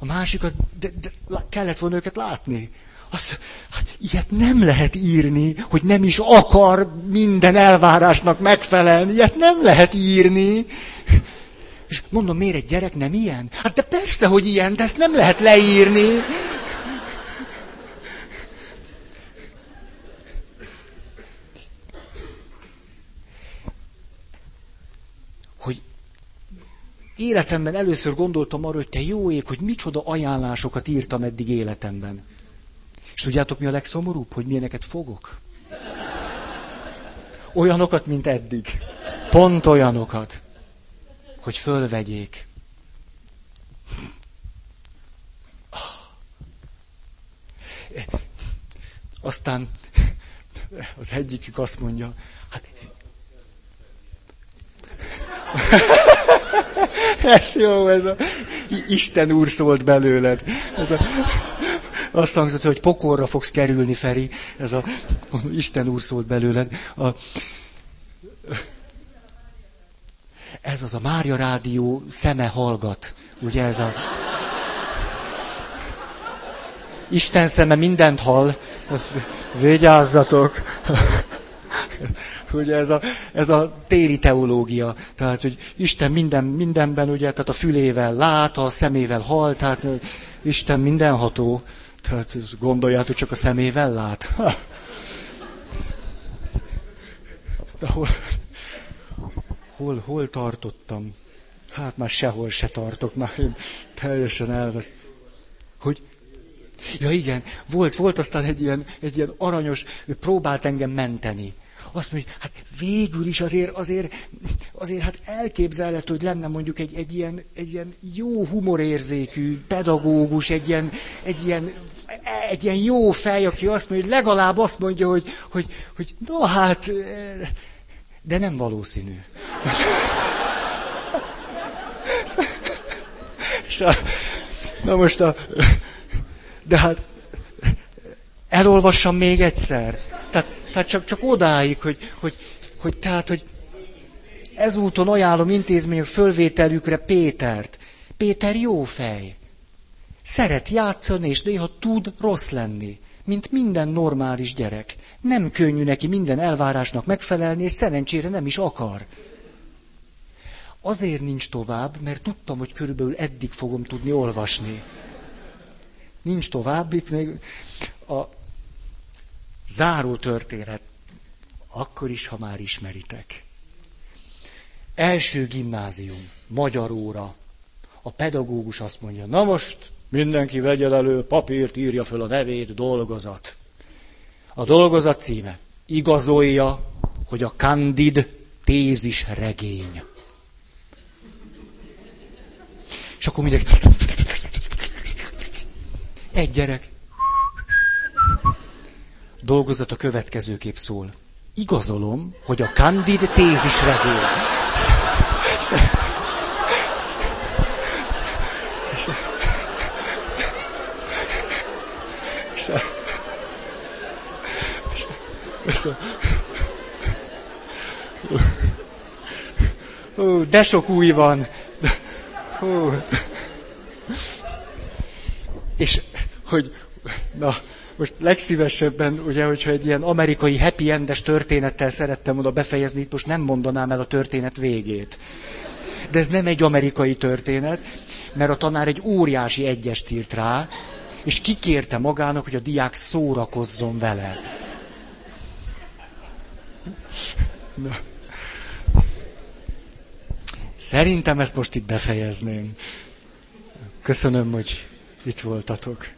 [0.00, 1.10] A másikat, de, de
[1.48, 2.70] kellett volna őket látni.
[3.10, 3.38] Az,
[3.70, 9.12] hát ilyet nem lehet írni, hogy nem is akar minden elvárásnak megfelelni.
[9.12, 10.66] Ilyet nem lehet írni.
[11.88, 13.48] És mondom, miért egy gyerek nem ilyen?
[13.50, 16.08] Hát de persze, hogy ilyen, de ezt nem lehet leírni.
[25.58, 25.80] Hogy
[27.16, 32.24] életemben először gondoltam arra, hogy te jó ég, hogy micsoda ajánlásokat írtam eddig életemben.
[33.14, 34.32] És tudjátok, mi a legszomorúbb?
[34.32, 35.38] Hogy milyeneket fogok?
[37.54, 38.78] Olyanokat, mint eddig.
[39.30, 40.42] Pont olyanokat
[41.46, 42.46] hogy fölvegyék.
[49.20, 49.68] Aztán
[50.98, 52.14] az egyikük azt mondja,
[52.50, 52.68] hát...
[57.38, 58.16] ez jó, ez a...
[58.88, 60.42] Isten úr szólt belőled.
[60.76, 60.98] Ez a...
[62.10, 64.30] Azt hangzott, hogy pokorra fogsz kerülni, Feri.
[64.56, 64.84] Ez a...
[65.52, 66.72] Isten úr szólt belőled.
[66.96, 67.06] A...
[70.66, 73.14] ez az a Mária Rádió szeme hallgat.
[73.40, 73.92] Ugye ez a...
[77.08, 78.54] Isten szeme mindent hall.
[79.60, 80.62] Vigyázzatok!
[82.52, 83.00] ugye ez a,
[83.32, 84.94] ez a téli teológia.
[85.14, 89.86] Tehát, hogy Isten minden, mindenben, ugye, tehát a fülével lát, a szemével hall, tehát
[90.42, 91.62] Isten mindenható.
[92.02, 94.34] Tehát gondoljátok, csak a szemével lát.
[97.80, 98.06] De hol,
[99.76, 101.14] hol, hol tartottam?
[101.70, 103.54] Hát már sehol se tartok, már én
[103.94, 104.92] teljesen elvesz.
[105.80, 106.02] Hogy?
[107.00, 111.54] Ja igen, volt, volt aztán egy ilyen, egy ilyen aranyos, ő próbált engem menteni.
[111.92, 114.14] Azt mondja, hát végül is azért, azért,
[114.72, 120.68] azért hát elképzelhető, hogy lenne mondjuk egy, egy, ilyen, egy ilyen jó humorérzékű pedagógus, egy
[120.68, 120.90] ilyen,
[121.22, 121.72] egy ilyen
[122.50, 126.46] egy ilyen jó fej, aki azt mondja, hogy legalább azt mondja, hogy, hogy, hogy na
[126.46, 126.90] hát,
[128.22, 129.20] de nem valószínű.
[134.84, 135.36] Na most a...
[136.62, 137.02] De hát
[138.48, 139.98] elolvassam még egyszer.
[140.30, 142.36] Tehát, tehát csak, csak odáig, hogy, hogy,
[142.76, 143.44] hogy, tehát, hogy
[144.54, 147.78] ezúton ajánlom intézmények fölvételükre Pétert.
[148.16, 149.34] Péter jó fej.
[150.22, 154.94] Szeret játszani, és néha tud rossz lenni mint minden normális gyerek.
[155.20, 159.06] Nem könnyű neki minden elvárásnak megfelelni, és szerencsére nem is akar.
[160.86, 164.82] Azért nincs tovább, mert tudtam, hogy körülbelül eddig fogom tudni olvasni.
[166.22, 167.40] Nincs tovább, itt még
[168.08, 168.22] a
[169.68, 170.80] záró történet.
[171.68, 173.44] Akkor is, ha már ismeritek.
[174.94, 177.34] Első gimnázium, magyar óra.
[178.02, 183.56] A pedagógus azt mondja, na most Mindenki vegye elő papírt, írja föl a nevét, dolgozat.
[184.54, 186.84] A dolgozat címe igazolja,
[187.24, 188.28] hogy a kandid
[188.64, 190.02] tézis regény.
[193.26, 193.66] És akkor mindenki...
[196.32, 196.88] Egy gyerek.
[199.42, 201.10] Dolgozat a következőképp szól.
[201.54, 204.22] Igazolom, hogy a kandid tézis regény.
[220.50, 221.46] de sok új van.
[222.58, 222.92] Hú.
[225.76, 226.00] És
[226.46, 226.74] hogy,
[227.34, 227.54] na,
[227.96, 233.26] most legszívesebben, ugye, hogyha egy ilyen amerikai happy endes történettel szerettem volna befejezni, itt most
[233.26, 235.18] nem mondanám el a történet végét.
[236.10, 237.80] De ez nem egy amerikai történet,
[238.32, 240.68] mert a tanár egy óriási egyest írt rá,
[241.24, 244.36] és kikérte magának, hogy a diák szórakozzon vele.
[247.74, 247.96] Na.
[250.76, 252.72] Szerintem ezt most itt befejezném.
[254.02, 254.86] Köszönöm, hogy
[255.22, 256.08] itt voltatok.